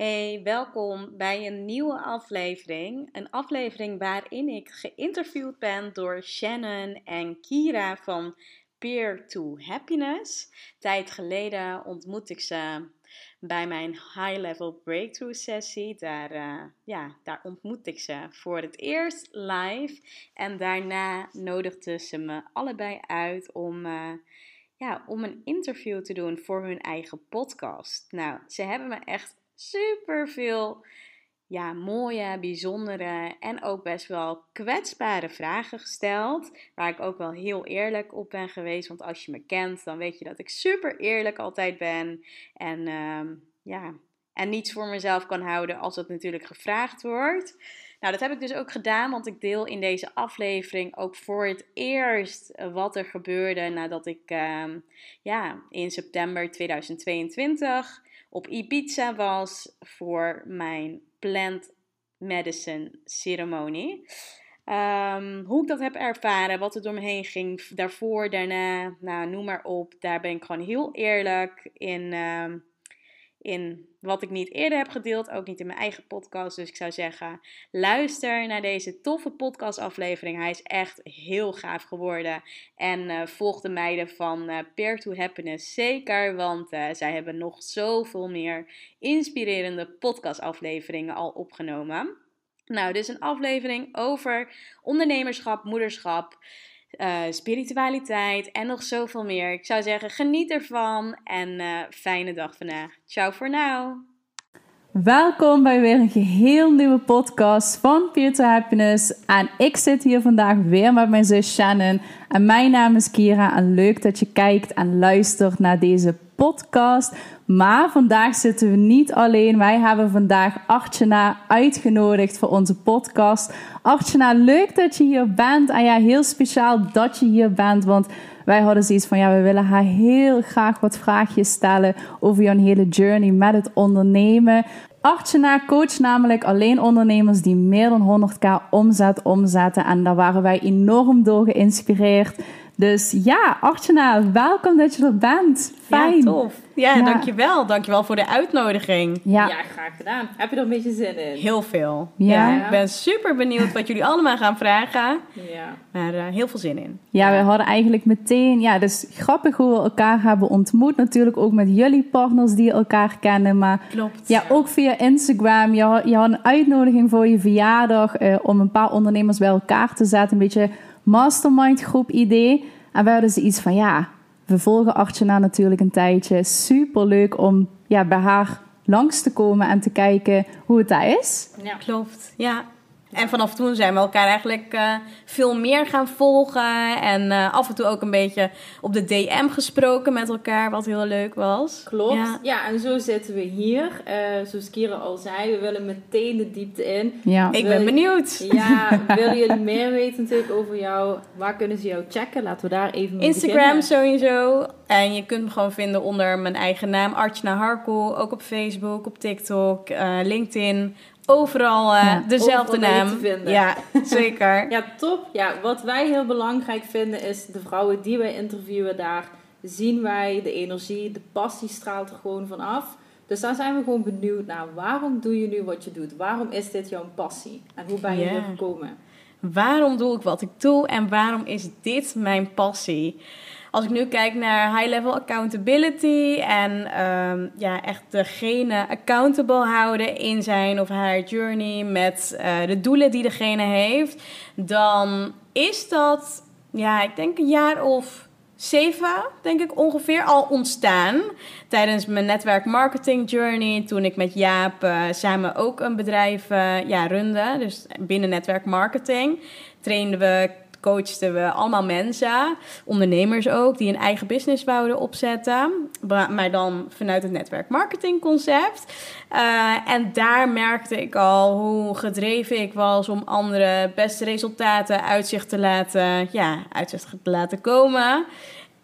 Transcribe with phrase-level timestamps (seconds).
[0.00, 3.08] Hey, welkom bij een nieuwe aflevering.
[3.12, 8.34] Een aflevering waarin ik geïnterviewd ben door Shannon en Kira van
[8.78, 10.48] Peer to Happiness.
[10.78, 12.88] Tijd geleden ontmoette ik ze
[13.40, 15.96] bij mijn High Level Breakthrough sessie.
[15.98, 20.00] Daar, uh, ja, daar ontmoette ik ze voor het eerst live.
[20.34, 23.86] En daarna nodigde ze me allebei uit om.
[23.86, 24.12] Uh,
[24.76, 28.12] ja, om een interview te doen voor hun eigen podcast.
[28.12, 30.84] Nou, ze hebben me echt super veel
[31.46, 36.50] ja, mooie, bijzondere en ook best wel kwetsbare vragen gesteld.
[36.74, 38.88] Waar ik ook wel heel eerlijk op ben geweest.
[38.88, 42.24] Want als je me kent, dan weet je dat ik super eerlijk altijd ben.
[42.54, 43.20] En uh,
[43.62, 43.94] ja,
[44.32, 47.56] en niets voor mezelf kan houden als dat natuurlijk gevraagd wordt.
[48.00, 51.46] Nou, dat heb ik dus ook gedaan, want ik deel in deze aflevering ook voor
[51.46, 54.64] het eerst wat er gebeurde nadat ik uh,
[55.22, 61.72] ja, in september 2022 op Ibiza was voor mijn plant
[62.16, 64.08] medicine ceremonie.
[64.64, 69.28] Um, hoe ik dat heb ervaren, wat er door me heen ging, daarvoor, daarna, nou,
[69.28, 69.94] noem maar op.
[70.00, 72.12] Daar ben ik gewoon heel eerlijk in.
[72.12, 72.68] Um,
[73.40, 76.56] in wat ik niet eerder heb gedeeld, ook niet in mijn eigen podcast.
[76.56, 80.38] Dus ik zou zeggen, luister naar deze toffe podcastaflevering.
[80.38, 82.42] Hij is echt heel gaaf geworden.
[82.76, 87.38] En uh, volg de meiden van uh, Peer to Happiness zeker, want uh, zij hebben
[87.38, 88.66] nog zoveel meer
[88.98, 92.16] inspirerende podcastafleveringen al opgenomen.
[92.66, 94.52] Nou, is een aflevering over
[94.82, 96.38] ondernemerschap, moederschap.
[96.98, 99.52] Uh, spiritualiteit en nog zoveel meer.
[99.52, 102.90] Ik zou zeggen, geniet ervan en uh, fijne dag vandaag.
[103.06, 103.56] Ciao voor nu.
[104.92, 109.24] Welkom bij weer een geheel nieuwe podcast van Peer to Happiness.
[109.26, 112.00] En ik zit hier vandaag weer met mijn zus Shannon.
[112.28, 113.56] En mijn naam is Kira.
[113.56, 116.29] En leuk dat je kijkt en luistert naar deze podcast.
[117.44, 119.58] Maar vandaag zitten we niet alleen.
[119.58, 123.54] Wij hebben vandaag Archana uitgenodigd voor onze podcast.
[123.82, 125.70] Archana, leuk dat je hier bent.
[125.70, 127.84] En ja, heel speciaal dat je hier bent.
[127.84, 128.06] Want
[128.44, 132.58] wij hadden zoiets van, ja, we willen haar heel graag wat vraagjes stellen over jouw
[132.58, 134.64] hele journey met het ondernemen.
[135.00, 139.84] Archana coach namelijk alleen ondernemers die meer dan 100k omzet omzetten.
[139.84, 142.38] En daar waren wij enorm door geïnspireerd.
[142.80, 145.72] Dus ja, Archana, welkom dat je er bent.
[145.80, 146.16] Fijn.
[146.16, 146.54] Ja, tof.
[146.74, 147.66] Ja, ja, dankjewel.
[147.66, 149.20] Dankjewel voor de uitnodiging.
[149.24, 149.48] Ja.
[149.48, 150.28] ja, graag gedaan.
[150.36, 151.36] Heb je er een beetje zin in?
[151.36, 152.10] Heel veel.
[152.16, 152.48] Ja.
[152.48, 155.18] ja ik ben super benieuwd wat jullie allemaal gaan vragen.
[155.32, 155.74] Ja.
[155.92, 156.98] Maar uh, heel veel zin in.
[157.10, 158.60] Ja, we hadden eigenlijk meteen...
[158.60, 160.96] Ja, dus grappig hoe we elkaar hebben ontmoet.
[160.96, 163.58] Natuurlijk ook met jullie partners die elkaar kennen.
[163.58, 164.28] Maar Klopt.
[164.28, 165.74] Ja, ook via Instagram.
[165.74, 168.20] Je had, je had een uitnodiging voor je verjaardag...
[168.20, 170.32] Uh, om een paar ondernemers bij elkaar te zetten.
[170.32, 170.70] Een beetje
[171.02, 172.64] mastermind groep idee.
[172.92, 173.74] En we hadden ze iets van...
[173.74, 174.08] Ja,
[174.46, 176.44] we volgen Archana natuurlijk een tijdje.
[176.44, 181.08] Super leuk om ja, bij haar langs te komen en te kijken hoe het daar
[181.08, 181.50] is.
[181.62, 182.34] Ja, klopt.
[182.36, 182.64] Ja,
[183.12, 184.94] en vanaf toen zijn we elkaar eigenlijk uh,
[185.24, 187.00] veel meer gaan volgen.
[187.00, 188.50] En uh, af en toe ook een beetje
[188.80, 191.82] op de DM gesproken met elkaar, wat heel leuk was.
[191.84, 192.14] Klopt.
[192.14, 194.02] Ja, ja en zo zitten we hier.
[194.08, 197.20] Uh, zoals Kira al zei, we willen meteen de diepte in.
[197.24, 197.52] Ja.
[197.52, 198.46] Ik ben benieuwd.
[198.52, 201.18] Ja, willen jullie meer weten natuurlijk over jou?
[201.36, 202.42] Waar kunnen ze jou checken?
[202.42, 203.82] Laten we daar even mee Instagram beginnen.
[203.82, 204.66] sowieso.
[204.86, 208.14] En je kunt me gewoon vinden onder mijn eigen naam, Archana Harko.
[208.14, 209.88] Ook op Facebook, op TikTok,
[210.22, 210.96] LinkedIn
[211.30, 213.08] overal uh, ja, dezelfde naam.
[213.08, 213.52] Te vinden.
[213.52, 214.70] Ja, zeker.
[214.70, 215.28] ja, top.
[215.32, 219.30] Ja, wat wij heel belangrijk vinden is de vrouwen die wij interviewen daar
[219.62, 222.96] zien wij de energie, de passie straalt er gewoon vanaf.
[223.26, 224.66] Dus daar zijn we gewoon benieuwd naar.
[224.74, 226.16] Waarom doe je nu wat je doet?
[226.16, 227.62] Waarom is dit jouw passie?
[227.74, 228.34] En hoe ben je yeah.
[228.36, 228.96] er gekomen?
[229.40, 233.20] Waarom doe ik wat ik doe en waarom is dit mijn passie?
[233.70, 240.42] Als ik nu kijk naar high-level accountability en um, ja, echt degene accountable houden in
[240.42, 244.22] zijn of haar journey met uh, de doelen die degene heeft,
[244.54, 251.20] dan is dat, ja, ik denk een jaar of zeven, denk ik ongeveer, al ontstaan.
[251.68, 256.88] Tijdens mijn netwerk marketing journey, toen ik met Jaap uh, samen ook een bedrijf uh,
[256.88, 257.56] ja, runde.
[257.58, 259.40] Dus binnen netwerk marketing
[259.80, 265.90] trainden we coachten we allemaal mensen, ondernemers ook, die een eigen business wouden opzetten.
[266.30, 268.84] Maar dan vanuit het netwerk marketing concept.
[269.32, 275.48] Uh, en daar merkte ik al hoe gedreven ik was om andere beste resultaten uitzicht
[275.48, 278.24] te laten, ja, uitzicht te laten komen.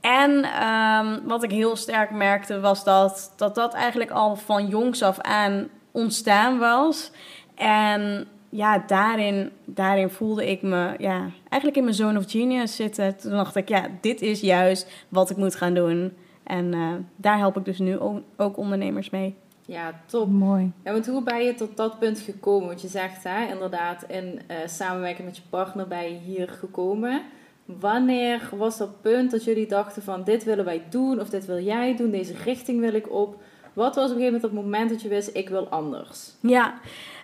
[0.00, 5.02] En um, wat ik heel sterk merkte was dat, dat dat eigenlijk al van jongs
[5.02, 7.10] af aan ontstaan was.
[7.54, 13.16] En ja, daarin, daarin voelde ik me ja, eigenlijk in mijn zone of genius zitten.
[13.16, 16.12] Toen dacht ik, ja, dit is juist wat ik moet gaan doen.
[16.42, 17.98] En uh, daar help ik dus nu
[18.36, 19.36] ook ondernemers mee.
[19.66, 20.30] Ja, top.
[20.30, 20.72] Mooi.
[20.84, 22.66] Ja, want hoe ben je tot dat punt gekomen?
[22.66, 27.22] Want je zegt, hè, inderdaad, in uh, samenwerking met je partner ben je hier gekomen.
[27.64, 31.60] Wanneer was dat punt dat jullie dachten van dit willen wij doen of dit wil
[31.60, 33.42] jij doen, deze richting wil ik op?
[33.72, 36.32] Wat was op een gegeven moment het moment dat je wist ik wil anders?
[36.40, 36.74] Ja,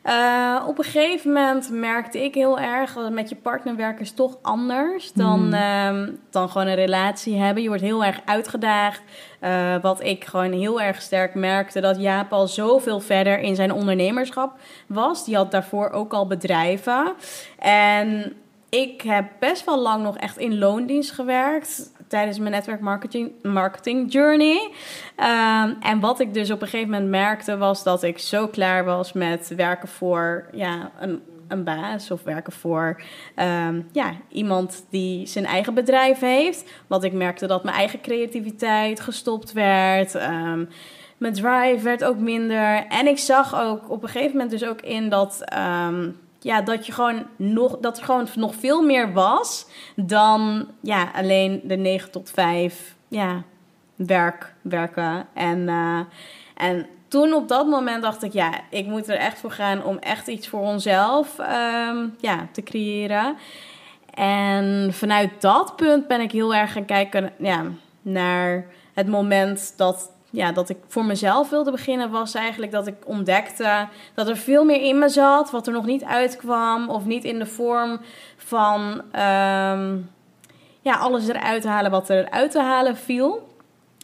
[0.04, 4.12] uh, op een gegeven moment merkte ik heel erg dat met je partner werken is
[4.12, 6.18] toch anders dan, mm.
[6.30, 7.62] dan gewoon een relatie hebben.
[7.62, 9.02] Je wordt heel erg uitgedaagd.
[9.40, 13.72] Uh, wat ik gewoon heel erg sterk merkte, dat Jaap al zoveel verder in zijn
[13.72, 15.24] ondernemerschap was.
[15.24, 17.12] Die had daarvoor ook al bedrijven.
[17.58, 18.32] En
[18.68, 22.80] ik heb best wel lang nog echt in loondienst gewerkt tijdens mijn netwerk
[23.42, 24.70] marketing, journey.
[25.16, 28.84] Um, en wat ik dus op een gegeven moment merkte was dat ik zo klaar
[28.84, 33.02] was met werken voor ja, een, een baas of werken voor
[33.36, 36.70] um, ja, iemand die zijn eigen bedrijf heeft.
[36.86, 40.14] Want ik merkte dat mijn eigen creativiteit gestopt werd.
[40.14, 40.68] Um,
[41.16, 42.86] mijn drive werd ook minder.
[42.88, 45.44] En ik zag ook op een gegeven moment dus ook in dat
[46.42, 49.66] ja, dat je gewoon nog, dat er gewoon nog veel meer was
[49.96, 53.42] dan ja, alleen de 9 tot 5 ja,
[53.94, 55.26] werk, werken.
[55.34, 56.00] En, uh,
[56.54, 59.98] en toen op dat moment dacht ik, ja, ik moet er echt voor gaan om
[59.98, 63.36] echt iets voor onszelf um, ja, te creëren.
[64.14, 67.64] En vanuit dat punt ben ik heel erg gaan kijken ja,
[68.02, 72.94] naar het moment dat ja, dat ik voor mezelf wilde beginnen, was eigenlijk dat ik
[73.04, 77.24] ontdekte dat er veel meer in me zat, wat er nog niet uitkwam, of niet
[77.24, 78.00] in de vorm
[78.36, 80.10] van um,
[80.80, 83.51] ja, alles eruit halen wat er uit te halen viel.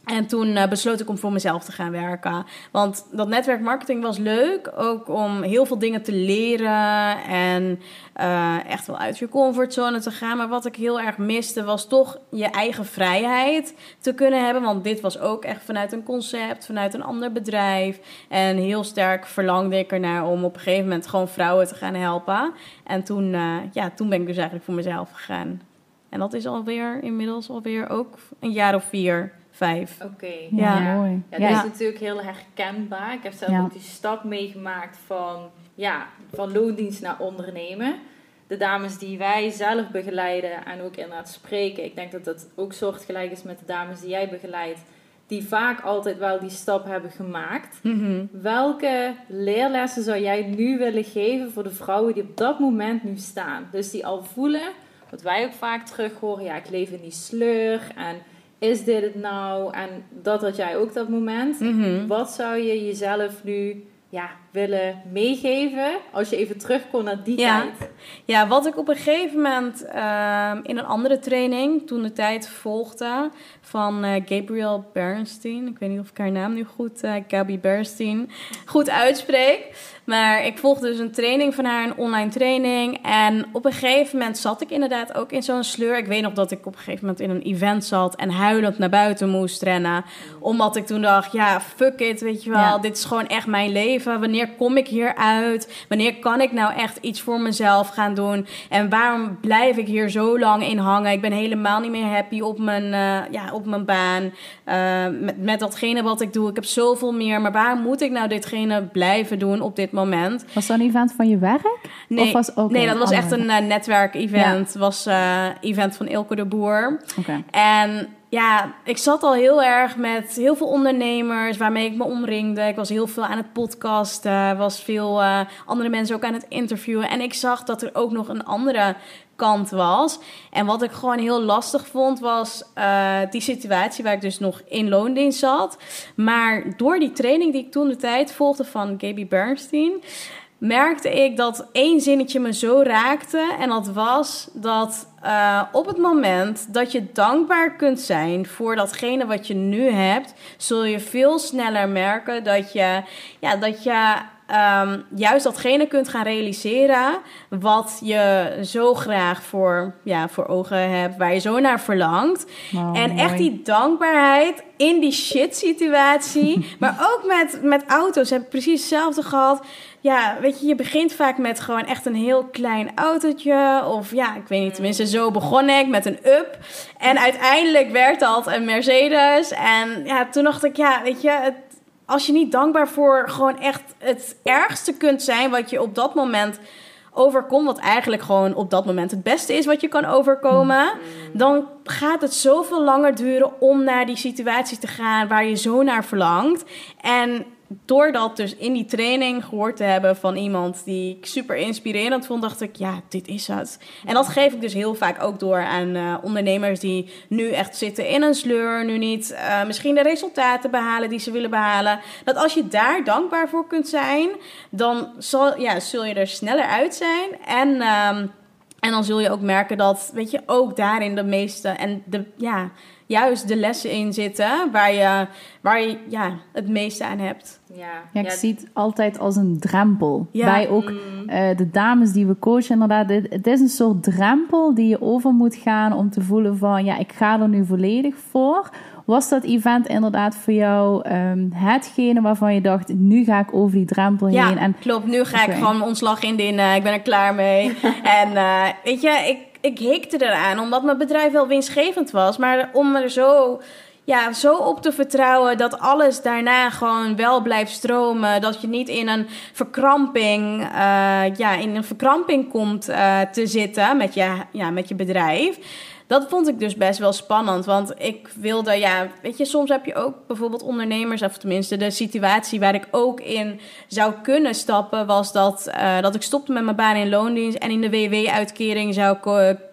[0.08, 2.46] En toen uh, besloot ik om voor mezelf te gaan werken.
[2.70, 4.72] Want dat netwerkmarketing was leuk.
[4.76, 7.19] Ook om heel veel dingen te leren.
[7.25, 7.81] En
[8.20, 10.37] uh, echt wel uit je comfortzone te gaan.
[10.37, 14.62] Maar wat ik heel erg miste was toch je eigen vrijheid te kunnen hebben.
[14.62, 18.00] Want dit was ook echt vanuit een concept, vanuit een ander bedrijf.
[18.28, 21.94] En heel sterk verlangde ik ernaar om op een gegeven moment gewoon vrouwen te gaan
[21.94, 22.52] helpen.
[22.84, 25.61] En toen, uh, ja, toen ben ik dus eigenlijk voor mezelf gegaan.
[26.08, 29.99] En dat is alweer inmiddels alweer ook een jaar of vier vijf.
[30.05, 30.34] Oké.
[30.50, 31.22] Ja, mooi.
[31.31, 33.12] Ja, dat is natuurlijk heel herkenbaar.
[33.14, 37.94] Ik heb zelf ook die stap meegemaakt van, ja, van loondienst naar ondernemen.
[38.46, 41.84] De dames die wij zelf begeleiden en ook inderdaad spreken.
[41.84, 44.81] Ik denk dat dat ook soortgelijk is met de dames die jij begeleidt.
[45.26, 47.78] Die vaak altijd wel die stap hebben gemaakt.
[47.82, 48.25] Mhm.
[48.31, 53.16] Welke leerlessen zou jij nu willen geven voor de vrouwen die op dat moment nu
[53.16, 53.69] staan?
[53.72, 54.70] Dus die al voelen,
[55.11, 56.44] wat wij ook vaak terug horen.
[56.44, 58.16] Ja, ik leef in die sleur en
[58.58, 59.75] is dit het nou?
[59.75, 61.60] En dat had jij ook dat moment.
[61.60, 62.06] Mhm.
[62.06, 67.60] Wat zou je jezelf nu ja, willen meegeven als je even terugkomt naar die ja.
[67.60, 67.90] tijd?
[68.25, 72.49] Ja, wat ik op een gegeven moment uh, in een andere training toen de tijd
[72.49, 75.66] volgde van uh, Gabrielle Bernstein.
[75.66, 78.31] Ik weet niet of ik haar naam nu goed, uh, Gabby Bernstein,
[78.66, 79.66] goed uitspreek.
[80.08, 82.98] Maar ik volgde dus een training van haar, een online training.
[83.02, 85.98] En op een gegeven moment zat ik inderdaad ook in zo'n sleur.
[85.98, 88.78] Ik weet nog dat ik op een gegeven moment in een event zat en huilend
[88.78, 90.04] naar buiten moest rennen.
[90.40, 92.58] Omdat ik toen dacht, ja, fuck it, weet je wel.
[92.58, 92.78] Ja.
[92.78, 94.20] Dit is gewoon echt mijn leven.
[94.20, 95.84] Wanneer kom ik hier uit?
[95.88, 98.46] Wanneer kan ik nou echt iets voor mezelf gaan doen?
[98.68, 101.12] En waarom blijf ik hier zo lang in hangen?
[101.12, 104.22] Ik ben helemaal niet meer happy op mijn, uh, ja, op mijn baan.
[104.66, 106.48] Uh, met, met datgene wat ik doe.
[106.48, 107.40] Ik heb zoveel meer.
[107.40, 109.96] Maar waarom moet ik nou ditgene blijven doen op dit moment?
[109.99, 110.45] Moment.
[110.55, 111.78] Was dat een event van je werk?
[112.09, 114.73] Nee, of was nee dat was echt een uh, netwerkevent.
[114.73, 114.81] Ja.
[114.81, 117.00] was uh, event van Ilke de Boer.
[117.19, 117.45] Okay.
[117.50, 122.62] En ja, ik zat al heel erg met heel veel ondernemers waarmee ik me omringde.
[122.62, 126.47] Ik was heel veel aan het podcasten, was veel uh, andere mensen ook aan het
[126.49, 127.09] interviewen.
[127.09, 128.95] En ik zag dat er ook nog een andere
[129.38, 130.18] kant was.
[130.50, 134.62] En wat ik gewoon heel lastig vond, was uh, die situatie waar ik dus nog
[134.68, 135.78] in loondienst zat.
[136.14, 139.92] Maar door die training die ik toen de tijd volgde van Gaby Bernstein,
[140.59, 143.54] merkte ik dat één zinnetje me zo raakte.
[143.59, 149.26] En dat was dat uh, op het moment dat je dankbaar kunt zijn voor datgene
[149.26, 153.02] wat je nu hebt, zul je veel sneller merken dat je,
[153.40, 154.14] ja, dat je
[154.50, 161.17] um, juist datgene kunt gaan realiseren wat je zo graag voor, ja, voor ogen hebt,
[161.17, 162.47] waar je zo naar verlangt.
[162.93, 168.49] en echt die dankbaarheid in die shit situatie, maar ook met, met auto's heb ik
[168.49, 169.64] precies hetzelfde gehad.
[170.00, 173.83] Ja, weet je, je begint vaak met gewoon echt een heel klein autootje.
[173.87, 176.59] Of ja, ik weet niet, tenminste zo begon ik met een up.
[176.99, 179.50] En uiteindelijk werd dat een Mercedes.
[179.50, 181.55] En ja, toen dacht ik, ja, weet je, het,
[182.08, 186.14] als je niet dankbaar voor gewoon echt het ergste kunt zijn wat je op dat
[186.14, 186.58] moment
[187.12, 191.38] overkomt, wat eigenlijk gewoon op dat moment het beste is wat je kan overkomen, mm.
[191.38, 195.82] dan gaat het zoveel langer duren om naar die situatie te gaan waar je zo
[195.82, 196.64] naar verlangt.
[197.00, 197.44] En
[197.84, 202.26] door dat dus in die training gehoord te hebben van iemand die ik super inspirerend
[202.26, 203.78] vond, dacht ik, ja, dit is het.
[204.06, 207.76] En dat geef ik dus heel vaak ook door aan uh, ondernemers die nu echt
[207.76, 212.00] zitten in een sleur, nu niet uh, misschien de resultaten behalen die ze willen behalen.
[212.25, 214.28] Dat als je daar dankbaar voor kunt zijn,
[214.70, 217.28] dan zal, ja, zul je er sneller uit zijn.
[217.46, 218.08] En, uh,
[218.80, 222.25] en dan zul je ook merken dat, weet je, ook daarin de meeste en de,
[222.37, 222.70] ja
[223.08, 225.26] juist de lessen in zitten waar je,
[225.60, 227.57] waar je ja, het meeste aan hebt.
[227.78, 230.26] Ja, ja ik zie het altijd als een drempel.
[230.32, 231.28] Bij ook mm.
[231.28, 233.11] eh, de dames die we coachen, inderdaad.
[233.11, 236.85] Het is een soort drempel die je over moet gaan om te voelen van...
[236.85, 238.70] ja, ik ga er nu volledig voor.
[239.04, 242.94] Was dat event inderdaad voor jou um, hetgene waarvan je dacht...
[242.94, 244.37] nu ga ik over die drempel heen?
[244.37, 245.06] Ja, en, klopt.
[245.06, 246.75] Nu ga ik gewoon ontslag indienen.
[246.75, 247.76] Ik ben er klaar mee.
[248.23, 252.37] en uh, weet je, ik ik hikte eraan, omdat mijn bedrijf wel winstgevend was.
[252.37, 253.61] Maar om er zo,
[254.08, 258.40] ja, zo op te vertrouwen dat alles daarna gewoon wel blijft stromen.
[258.40, 263.96] Dat je niet in een verkramping, uh, ja, in een verkramping komt uh, te zitten
[263.96, 265.58] met je, ja, met je bedrijf
[266.08, 267.64] dat vond ik dus best wel spannend.
[267.64, 271.90] Want ik wilde, ja, weet je, soms heb je ook bijvoorbeeld ondernemers, of tenminste de
[271.90, 276.64] situatie waar ik ook in zou kunnen stappen, was dat, uh, dat ik stopte met
[276.64, 279.16] mijn baan in loondienst en in de WW-uitkering zou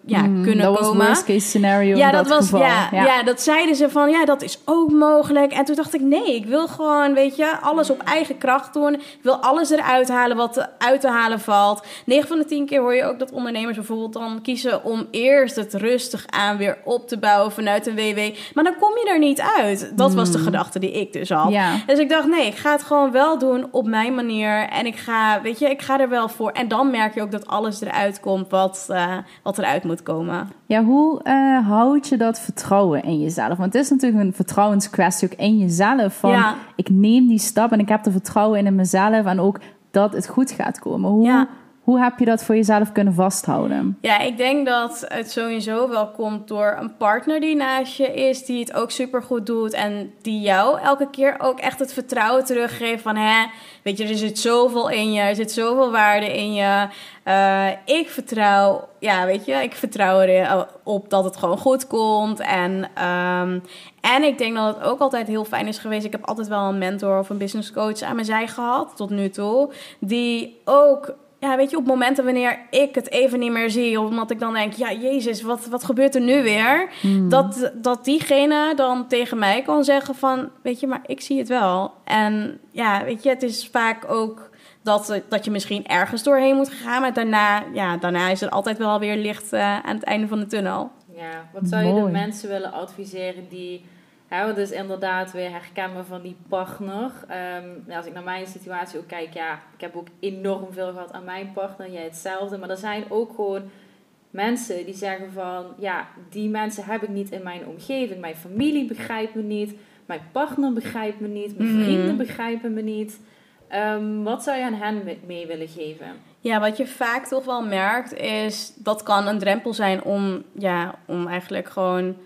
[0.06, 0.88] ja, mm, kunnen dat komen.
[0.88, 1.96] Dat was worst case scenario.
[1.96, 3.22] Ja, dat, was, ja, ja, ja.
[3.22, 5.52] dat zeiden ze van, ja, dat is ook mogelijk.
[5.52, 8.94] En toen dacht ik, nee, ik wil gewoon, weet je, alles op eigen kracht doen.
[8.94, 11.86] Ik wil alles eruit halen wat uit te halen valt.
[12.04, 15.56] 9 van de 10 keer hoor je ook dat ondernemers bijvoorbeeld dan kiezen om eerst
[15.56, 18.18] het rustig aan weer op te bouwen vanuit een WW.
[18.54, 19.92] Maar dan kom je er niet uit.
[19.94, 20.46] Dat was de hmm.
[20.46, 21.52] gedachte die ik dus had.
[21.86, 24.68] Dus ik dacht, nee, ik ga het gewoon wel doen op mijn manier.
[24.68, 26.50] En ik ga, weet je, ik ga er wel voor.
[26.50, 30.48] En dan merk je ook dat alles eruit komt wat, uh, wat eruit moet komen.
[30.66, 33.58] Ja, hoe uh, houd je dat vertrouwen in jezelf?
[33.58, 36.18] Want het is natuurlijk een vertrouwenskwestie ook in jezelf.
[36.18, 36.44] Van,
[36.76, 39.26] ik neem die stap en ik heb er vertrouwen in, mezelf.
[39.26, 39.60] En ook
[39.90, 41.10] dat het goed gaat komen.
[41.10, 41.24] Hoe...
[41.24, 41.48] Ja
[41.86, 43.98] hoe heb je dat voor jezelf kunnen vasthouden?
[44.00, 48.44] Ja, ik denk dat het sowieso wel komt door een partner die naast je is,
[48.44, 52.44] die het ook super goed doet en die jou elke keer ook echt het vertrouwen
[52.44, 53.46] teruggeeft van, hè,
[53.82, 56.88] weet je, er zit zoveel in je, er zit zoveel waarde in je.
[57.24, 62.40] Uh, ik vertrouw, ja, weet je, ik vertrouw erop dat het gewoon goed komt.
[62.40, 62.72] En,
[63.04, 63.62] um,
[64.00, 66.06] en ik denk dat het ook altijd heel fijn is geweest.
[66.06, 69.10] Ik heb altijd wel een mentor of een business coach aan mijn zij gehad, tot
[69.10, 71.14] nu toe, die ook
[71.46, 74.52] ja, weet je, op momenten wanneer ik het even niet meer zie, omdat ik dan
[74.52, 76.90] denk, ja, Jezus, wat, wat gebeurt er nu weer?
[77.00, 77.28] Hmm.
[77.28, 81.48] Dat, dat diegene dan tegen mij kan zeggen van, weet je, maar ik zie het
[81.48, 81.92] wel.
[82.04, 84.50] En ja, weet je, het is vaak ook
[84.82, 88.78] dat, dat je misschien ergens doorheen moet gaan, maar daarna, ja, daarna is er altijd
[88.78, 90.90] wel weer licht uh, aan het einde van de tunnel.
[91.14, 93.84] Ja, wat zou je de mensen willen adviseren die
[94.30, 97.12] ja, dus inderdaad weer herkennen van die partner.
[97.58, 101.12] Um, als ik naar mijn situatie ook kijk, ja, ik heb ook enorm veel gehad
[101.12, 101.90] aan mijn partner.
[101.90, 102.58] Jij hetzelfde.
[102.58, 103.62] Maar er zijn ook gewoon
[104.30, 108.20] mensen die zeggen van, ja, die mensen heb ik niet in mijn omgeving.
[108.20, 109.74] Mijn familie begrijpt me niet.
[110.06, 111.58] Mijn partner begrijpt me niet.
[111.58, 111.84] Mijn mhm.
[111.84, 113.20] vrienden begrijpen me niet.
[113.74, 116.06] Um, wat zou je aan hen mee willen geven?
[116.40, 120.94] Ja, wat je vaak toch wel merkt is, dat kan een drempel zijn om, ja,
[121.06, 122.16] om eigenlijk gewoon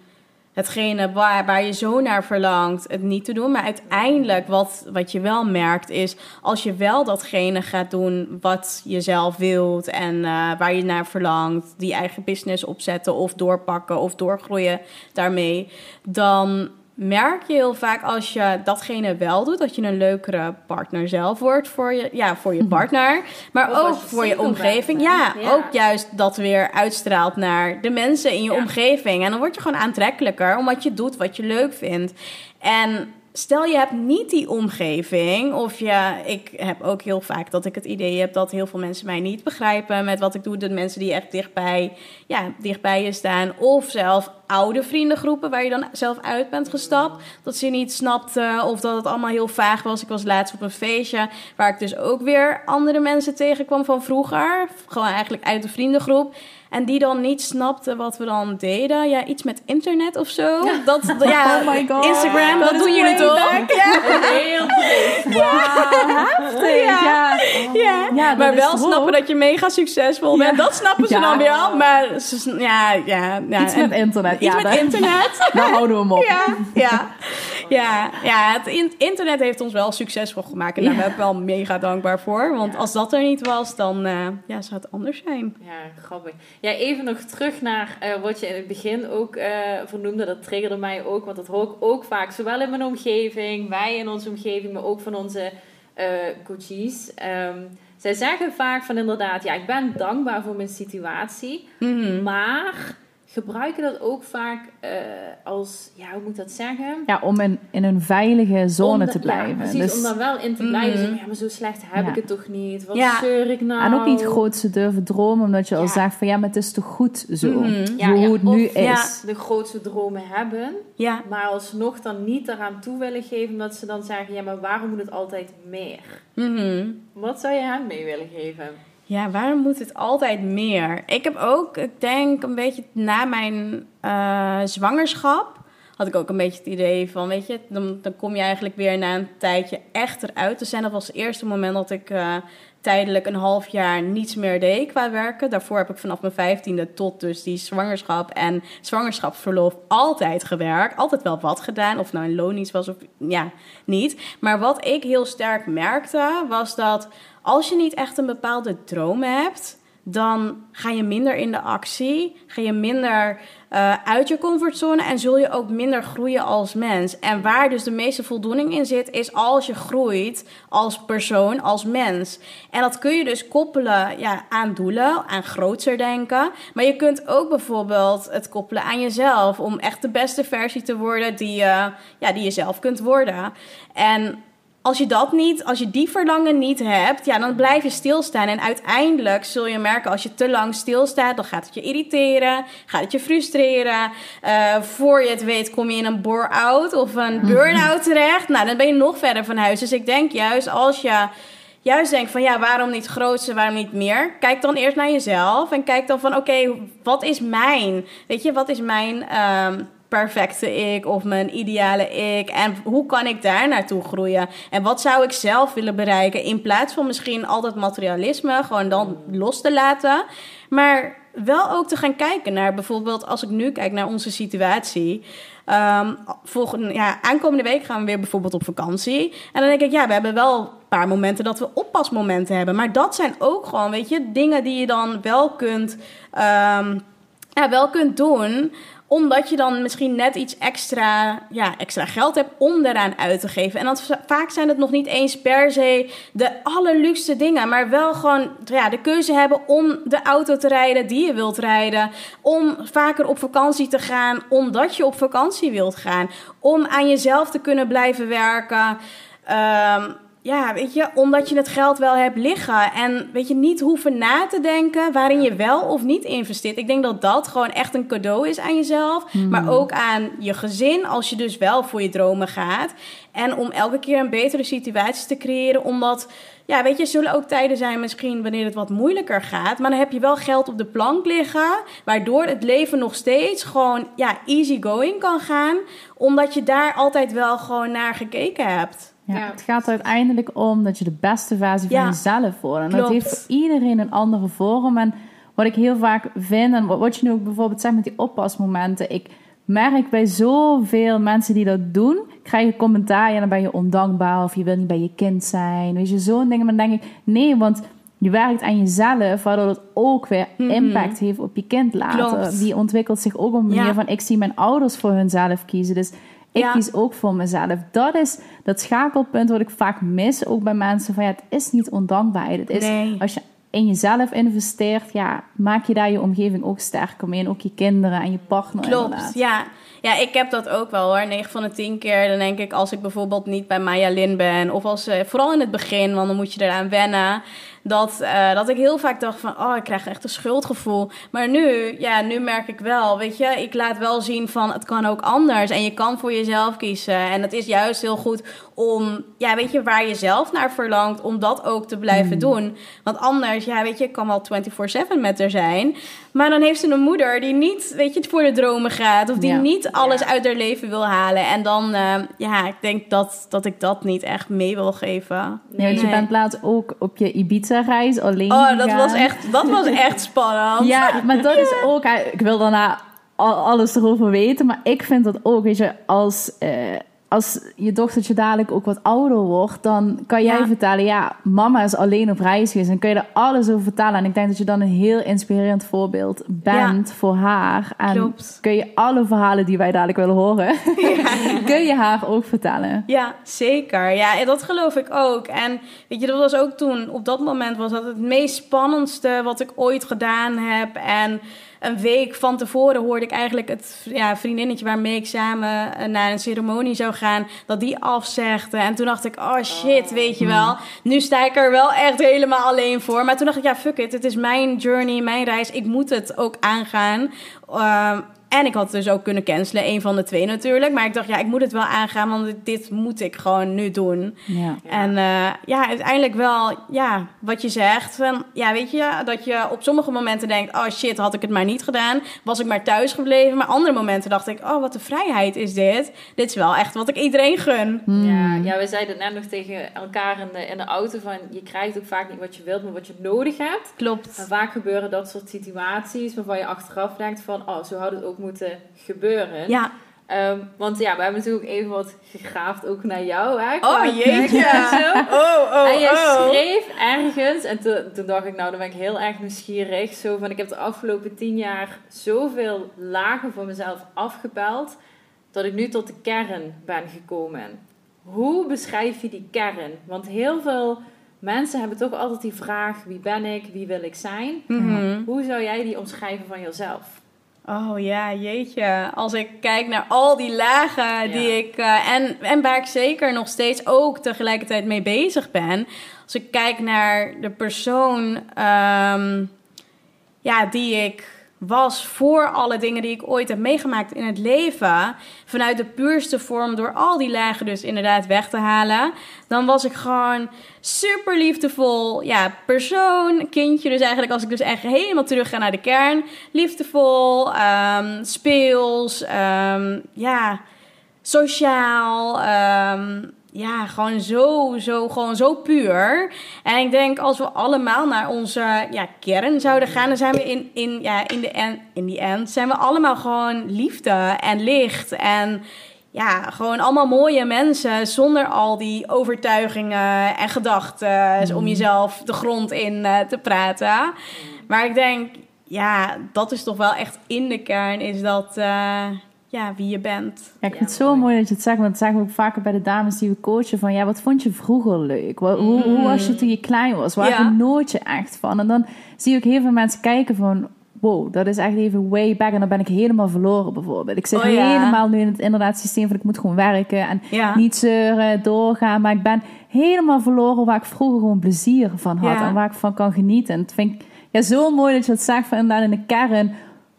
[0.53, 3.51] hetgene waar, waar je zo naar verlangt, het niet te doen.
[3.51, 8.81] Maar uiteindelijk, wat, wat je wel merkt, is als je wel datgene gaat doen wat
[8.85, 13.99] je zelf wilt en uh, waar je naar verlangt, die eigen business opzetten of doorpakken
[13.99, 14.81] of doorgroeien
[15.13, 15.69] daarmee,
[16.03, 16.71] dan
[17.03, 21.39] merk je heel vaak als je datgene wel doet, dat je een leukere partner zelf
[21.39, 23.23] wordt voor je, ja, voor je partner.
[23.53, 25.01] Maar ook voor je omgeving.
[25.01, 29.25] Ja, ook juist dat weer uitstraalt naar de mensen in je omgeving.
[29.25, 32.13] En dan word je gewoon aantrekkelijker, omdat je doet wat je leuk vindt.
[32.59, 37.65] En stel je hebt niet die omgeving, of je, ik heb ook heel vaak dat
[37.65, 40.57] ik het idee heb dat heel veel mensen mij niet begrijpen met wat ik doe.
[40.57, 41.93] De mensen die echt dichtbij,
[42.27, 47.23] ja, dichtbij je staan, of zelf oude vriendengroepen waar je dan zelf uit bent gestapt.
[47.43, 50.03] Dat ze niet snapten of dat het allemaal heel vaag was.
[50.03, 54.03] Ik was laatst op een feestje waar ik dus ook weer andere mensen tegenkwam van
[54.03, 54.69] vroeger.
[54.87, 56.35] Gewoon eigenlijk uit de vriendengroep.
[56.71, 59.09] En die dan niet snapten wat we dan deden.
[59.09, 60.61] Ja, iets met internet of zo.
[60.85, 62.05] Dat, ja, Oh my God.
[62.05, 63.39] Instagram, dat, Dat doen jullie toch?
[63.67, 64.01] Ja.
[64.21, 65.35] Heel heftig.
[66.85, 67.39] Ja.
[67.73, 68.09] Ja.
[68.15, 70.51] Ja, maar wel snappen dat je mega succesvol bent.
[70.57, 70.57] Ja.
[70.65, 71.21] Dat snappen ze Ja.
[71.21, 71.77] dan weer al.
[71.77, 73.63] Maar ze, ja, ja, ja.
[73.63, 74.33] Iets met internet.
[74.33, 75.31] Iets ja, met daar- internet.
[75.53, 76.25] Daar houden we hem op.
[76.25, 77.11] Ja, ja,
[77.69, 78.53] ja, ja.
[78.53, 80.79] Het in- internet heeft ons wel succesvol gemaakt.
[80.79, 80.99] En daar Ja.
[81.01, 82.57] ben ik wel mega dankbaar voor.
[82.57, 85.57] Want als dat er niet was, dan eh, ja, zou het anders zijn.
[85.61, 86.33] Ja, grappig.
[86.61, 90.25] Ja, even nog terug naar eh, wat je in het begin ook eh vernoemde.
[90.25, 92.31] Dat triggerde mij ook, want dat hoor ik ook vaak.
[92.31, 95.53] Zowel in mijn omgeving, wij in onze omgeving, maar ook van onze
[95.95, 96.07] eh
[96.45, 97.15] coaches.
[97.15, 97.59] Ehm,
[97.97, 101.69] zij zeggen vaak van inderdaad, ja, ik ben dankbaar voor mijn situatie.
[101.79, 102.23] Mhm.
[102.23, 102.97] Maar
[103.33, 104.91] gebruiken dat ook vaak eh,
[105.45, 107.03] als, ja, hoe moet ik dat zeggen?
[107.07, 109.49] Ja, om in, in een veilige zone te blijven.
[109.49, 110.91] Ja, precies, Dus- om daar wel in te blijven.
[110.91, 110.99] Mhm.
[110.99, 112.11] Zeggen, ja, maar zo slecht heb Ja.
[112.11, 112.85] ik het toch niet?
[112.85, 113.19] Wat Ja.
[113.21, 113.83] zeur ik nou?
[113.83, 116.57] En ook niet groot te durven dromen, omdat je al zegt van ja, maar het
[116.59, 117.65] is toch goed zo.
[117.97, 119.23] Ja, hoe het nu is.
[119.27, 123.87] de grootste dromen hebben, Ja, maar alsnog dan niet eraan toe willen geven, omdat ze
[123.87, 126.01] dan zeggen: ja, maar waarom moet het altijd meer?
[126.35, 126.87] mhm.
[127.13, 128.69] Wat zou je hen mee willen geven?
[129.11, 131.03] Ja, waarom moet het altijd meer?
[131.07, 135.61] Ik heb ook, ik denk een beetje na mijn eh, zwangerschap,
[135.97, 138.77] had ik ook een beetje het idee van, weet je, dan, dan kom je eigenlijk
[138.77, 140.83] weer na een tijdje echt eruit zijn.
[140.83, 142.37] Dat was het eerste moment dat ik eh,
[142.81, 145.51] tijdelijk een half jaar niets meer deed qua werken.
[145.51, 150.97] Daarvoor heb ik vanaf mijn vijftiende tot dus die zwangerschap en zwangerschapsverlof altijd gewerkt.
[150.97, 153.51] Altijd wel wat gedaan, of nou een loondienst was of ja,
[153.85, 154.21] niet.
[154.41, 157.09] Maar wat ik heel sterk merkte, was dat
[157.43, 162.37] als je niet echt een bepaalde droom hebt, dan ga je minder in de actie,
[162.47, 167.19] ga je minder eh, uit je comfortzone en zul je ook minder groeien als mens.
[167.19, 171.85] En waar dus de meeste voldoening in zit, is als je groeit als persoon, als
[171.85, 172.39] mens.
[172.71, 176.51] En dat kun je dus koppelen ja, aan doelen, aan grootser denken.
[176.75, 180.97] Maar je kunt ook bijvoorbeeld het koppelen aan jezelf om echt de beste versie te
[180.97, 183.53] worden die, je ja, die je zelf kunt worden.
[183.95, 184.43] En
[184.83, 188.49] als je dat niet, als je die verlangen niet hebt, ja, dan blijf je stilstaan.
[188.49, 192.65] En uiteindelijk zul je merken, als je te lang stilstaat, dan gaat het je irriteren,
[192.87, 194.11] gaat het je frustreren.
[194.41, 198.49] Eh, voor je het weet, kom je in een bore-out of een burn-out terecht.
[198.49, 199.81] Nou, dan ben je nog verder van huis.
[199.81, 201.27] Dus ik denk juist als je
[201.83, 204.33] juist denkt van ja, waarom niet grootste, waarom niet meer?
[204.41, 208.53] Kijk dan eerst naar jezelf en kijk dan van oké, wat is mijn, weet je,
[208.53, 213.69] wat is mijn ehm, perfecte ik of mijn ideale ik en hoe kan ik daar
[213.69, 214.49] naartoe groeien?
[214.71, 219.17] En wat zou ik zelf willen bereiken in plaats van misschien altijd materialisme, gewoon dan
[219.31, 220.25] los te laten,
[220.69, 225.25] maar wel ook te gaan kijken naar bijvoorbeeld als ik nu kijk naar onze situatie.
[225.65, 229.33] Ehm, volgende, ja, aankomende week gaan we weer bijvoorbeeld op vakantie.
[229.53, 232.75] En dan denk ik, ja, we hebben wel een paar momenten dat we oppasmomenten hebben.
[232.75, 235.97] Maar dat zijn ook gewoon, weet je, dingen die je dan wel kunt,
[236.31, 236.99] ehm,
[237.53, 238.73] ja, wel kunt doen
[239.13, 243.49] omdat je dan misschien net iets extra, ja, extra geld hebt om eraan uit te
[243.49, 243.81] geven.
[243.81, 247.69] En dan va- vaak zijn het nog niet eens per se de allerluxste dingen.
[247.69, 251.59] Maar wel gewoon ja, de keuze hebben om de auto te rijden die je wilt
[251.59, 252.11] rijden.
[252.41, 256.31] Om vaker op vakantie te gaan omdat je op vakantie wilt gaan.
[256.59, 258.99] Om aan jezelf te kunnen blijven werken.
[259.45, 260.11] Ehm,
[260.51, 262.93] ja, weet je, omdat je het geld wel hebt liggen.
[262.93, 266.77] En weet je, niet hoeven na te denken waarin je wel of niet investeert.
[266.77, 269.35] Ik denk dat dat gewoon echt een cadeau is aan jezelf.
[269.35, 272.95] Maar ook aan je gezin, als je dus wel voor je dromen gaat.
[273.33, 275.85] En om elke keer een betere situatie te creëren.
[275.85, 276.29] Omdat,
[276.67, 279.79] ja, weet je, er zullen ook tijden zijn misschien wanneer het wat moeilijker gaat.
[279.79, 281.83] Maar dan heb je wel geld op de plank liggen.
[282.05, 285.77] Waardoor het leven nog steeds gewoon, ja, easy going kan gaan.
[286.17, 289.10] Omdat je daar altijd wel gewoon naar gekeken hebt.
[289.33, 289.51] Ja.
[289.51, 292.85] Het gaat uiteindelijk om dat je de beste versie van jezelf wordt.
[292.85, 293.13] En dat klopt.
[293.13, 294.99] heeft voor iedereen een andere vorm.
[294.99, 295.15] En
[295.55, 299.11] wat ik heel vaak vind, en wat- je nu ook bijvoorbeeld zegt met die oppasmomenten.
[299.11, 299.29] Ik
[299.65, 303.33] merk bij zoveel mensen die dat doen, krijg je commentaar.
[303.33, 305.95] Ja, dan ben je ondankbaar of je wil niet bij je kind zijn.
[305.95, 306.67] Weet je, zo'n dingen.
[306.67, 307.83] Maar dan denk ik, nee, want
[308.19, 312.25] je werkt aan jezelf, waardoor het ook weer impact heeft op je kind later.
[312.25, 312.35] Mhm.
[312.35, 312.59] Klopt.
[312.59, 313.95] Die ontwikkelt zich ook op een manier Ja.
[313.95, 315.95] van, ik zie mijn ouders voor hunzelf kiezen.
[315.95, 316.13] Dus
[316.53, 316.73] ik Ja.
[316.73, 317.79] kies ook voor mezelf.
[317.93, 321.71] Dat is dat schakelpunt wat ik vaak mis, ook bij mensen van ja, het is
[321.73, 322.59] niet ondankbaarheid.
[322.59, 323.17] Het is Nee.
[323.21, 327.41] als je in jezelf investeert, ja, maak je daar je omgeving ook sterker mee.
[327.41, 328.85] En ook je kinderen en je partner.
[328.85, 329.35] Klopt, inderdaad.
[329.35, 329.65] ja.
[330.03, 331.27] Ja, ik heb dat ook wel hoor.
[331.27, 334.37] 9 van de 10 keer, dan denk ik als ik bijvoorbeeld niet bij Maya Lin
[334.37, 337.43] ben, of als, eh, vooral in het begin, want dan moet je eraan wennen,
[337.83, 341.11] dat, eh, dat ik heel vaak dacht van, oh, ik krijg echt een schuldgevoel.
[341.31, 344.85] Maar nu, ja, nu merk ik wel, weet je, ik laat wel zien van, het
[344.85, 345.71] kan ook anders.
[345.71, 347.15] En je kan voor jezelf kiezen.
[347.15, 348.43] En het is juist heel goed
[348.75, 352.77] om, ja, weet je, waar je zelf naar verlangt, om dat ook te blijven doen.
[353.05, 354.43] Want anders, ja, weet je, ik kan wel
[355.17, 355.97] 24-7 met haar zijn.
[356.33, 359.31] Maar dan heeft ze een moeder die niet, weet je, voor de dromen gaat.
[359.31, 359.57] Of die Ja.
[359.61, 360.27] niet alles Ja.
[360.27, 361.47] uit haar leven wil halen.
[361.47, 365.61] En dan, eh, ja, ik denk dat, dat ik dat niet echt mee wil geven.
[365.71, 367.33] Nee, want je bent laatst ook op je
[367.71, 368.97] Ibiza-reis alleen Oh, dat gegaan.
[368.99, 370.87] was echt, dat was echt spannend.
[370.87, 372.05] Ja, maar dat is ook...
[372.33, 372.99] Ik wil daarna
[373.37, 376.59] al- alles erover weten, maar ik vind dat ook, weet je, als...
[376.59, 376.71] eh,
[377.31, 380.67] als je dochtertje dadelijk ook wat ouder wordt, dan kan jij Ja.
[380.67, 382.91] vertellen, ja, mama is alleen op reis geweest.
[382.91, 384.15] En kun je er alles over vertellen.
[384.15, 387.93] En ik denk dat je dan een heel inspirerend voorbeeld bent voor haar.
[387.97, 388.59] En Klopt.
[388.61, 390.75] kun je alle verhalen die wij dadelijk willen horen,
[391.71, 393.05] kun je haar ook vertellen.
[393.07, 394.11] Ja, zeker.
[394.11, 395.47] Ja, en dat geloof ik ook.
[395.47, 399.41] En weet je, dat was ook toen, op dat moment was dat het meest spannendste
[399.45, 400.89] wat ik ooit gedaan heb.
[401.07, 401.41] En
[401.81, 406.33] een week van tevoren hoorde ik eigenlijk het ja, vriendinnetje waarmee ik samen eh, naar
[406.33, 408.77] een ceremonie zou gaan, dat die afzegde.
[408.77, 410.77] En toen dacht ik, oh shit, weet je wel.
[411.03, 413.25] Nu sta ik er wel echt helemaal alleen voor.
[413.25, 414.13] Maar toen dacht ik, ja, fuck it.
[414.13, 415.71] Het is mijn journey, mijn reis.
[415.71, 417.33] Ik moet het ook aangaan.
[417.69, 420.93] Ehm, en ik had dus ook kunnen cancelen, een van de twee natuurlijk.
[420.93, 423.91] Maar ik dacht, ja, ik moet het wel aangaan, want dit, moet ik gewoon nu
[423.91, 424.37] doen.
[424.47, 424.77] Ja.
[424.89, 428.17] En eh, ja, uiteindelijk wel, ja, wat je zegt.
[428.17, 430.75] Van, ja, weet je, dat je op sommige momenten denkt...
[430.75, 432.21] oh shit, had ik het maar niet gedaan.
[432.43, 433.57] Was ik maar thuis gebleven.
[433.57, 436.13] Maar andere momenten dacht ik, oh, wat een vrijheid is dit.
[436.35, 438.03] Dit is wel echt wat ik iedereen gun.
[438.07, 441.37] Ja, ja, we zeiden net nog tegen elkaar in de, in de auto van...
[441.51, 443.87] je krijgt ook vaak niet wat je wilt, maar wat je nodig hebt.
[443.87, 444.45] En Klopt.
[444.49, 447.69] vaak gebeuren dat soort situaties waarvan je achteraf denkt van...
[447.69, 449.69] oh, zo had het ook moeten gebeuren.
[449.69, 449.93] Ja.
[450.31, 453.61] Ehm, want ja, we hebben natuurlijk even wat gegraafd ook naar jou.
[453.61, 454.67] Hè, Oh, jeetje.
[455.31, 456.49] Oh, oh, en je oh.
[456.49, 460.13] schreef ergens, en toen, toen dacht ik, nou, dan ben ik heel erg nieuwsgierig.
[460.13, 464.97] Zo van, ik heb de afgelopen tien jaar zoveel lagen voor mezelf afgepeld,
[465.51, 467.79] dat ik nu tot de kern ben gekomen.
[468.23, 469.93] Hoe beschrijf je die kern?
[470.05, 470.99] Want heel veel
[471.39, 474.63] mensen hebben toch altijd die vraag, wie ben ik, wie wil ik zijn?
[474.67, 475.23] Mhm.
[475.25, 477.20] Hoe zou jij die omschrijven van jezelf?
[477.67, 479.11] Oh ja, jeetje.
[479.15, 481.55] Als ik kijk naar al die lagen die Ja.
[481.57, 481.77] ik.
[481.77, 485.87] eh, en, en waar ik zeker nog steeds ook tegelijkertijd mee bezig ben.
[486.25, 489.45] Als ik kijk naar de persoon ehm,
[490.41, 495.17] ja, die ik was voor alle dingen die ik ooit heb meegemaakt in het leven.
[495.45, 499.13] Vanuit de puurste vorm, door al die lagen dus inderdaad weg te halen.
[499.49, 500.49] Dan was ik gewoon
[500.81, 502.23] super liefdevol.
[502.23, 503.89] Ja, persoon, kindje.
[503.89, 506.25] Dus eigenlijk als ik dus echt helemaal terug ga naar de kern.
[506.51, 510.61] Liefdevol, ehm, speels, ehm, ja,
[511.23, 512.41] sociaal.
[512.41, 516.33] ehm, ja, gewoon zo, zo, gewoon zo puur.
[516.63, 520.51] En ik denk als we allemaal naar onze ja, kern zouden gaan, dan zijn we
[520.51, 524.65] in, in, ja, in, de end, in die end zijn we allemaal gewoon liefde en
[524.65, 525.13] licht.
[525.13, 525.63] En
[526.11, 532.73] ja, gewoon allemaal mooie mensen zonder al die overtuigingen en gedachten om jezelf de grond
[532.73, 534.13] in eh, te praten.
[534.69, 535.35] Maar ik denk,
[535.65, 539.07] ja, dat is toch wel echt in de kern, is dat eh,
[539.53, 540.53] ja, wie je bent.
[540.61, 541.37] Ja, ik vind het zo mooi.
[541.39, 543.41] dat je het zegt, want dat zeggen we ook vaker bij de dames die we
[543.41, 543.79] coachen.
[543.79, 545.41] Van ja, wat vond je vroeger leuk?
[545.41, 547.15] Wat- hoe, hoe was je toen je klein was?
[547.15, 548.61] Waar genoot je echt van?
[548.61, 548.87] En dan
[549.17, 550.69] zie ook heel veel mensen kijken van...
[551.01, 552.53] Wow, dat is echt even way back.
[552.53, 554.19] En dan ben ik helemaal verloren bijvoorbeeld.
[554.19, 554.79] Ik zit Oh ja.
[554.79, 557.09] helemaal nu in het inderdaad systeem van ik moet gewoon werken.
[557.09, 557.57] En Ja.
[557.57, 559.01] niet zeuren, doorgaan.
[559.01, 562.39] Maar ik ben helemaal verloren waar ik vroeger gewoon plezier van had.
[562.39, 562.49] Ja.
[562.49, 563.55] En waar ik van kan genieten.
[563.55, 566.05] En het vind ik ja, zo mooi dat je dat zegt van inderdaad in de
[566.07, 566.53] kern...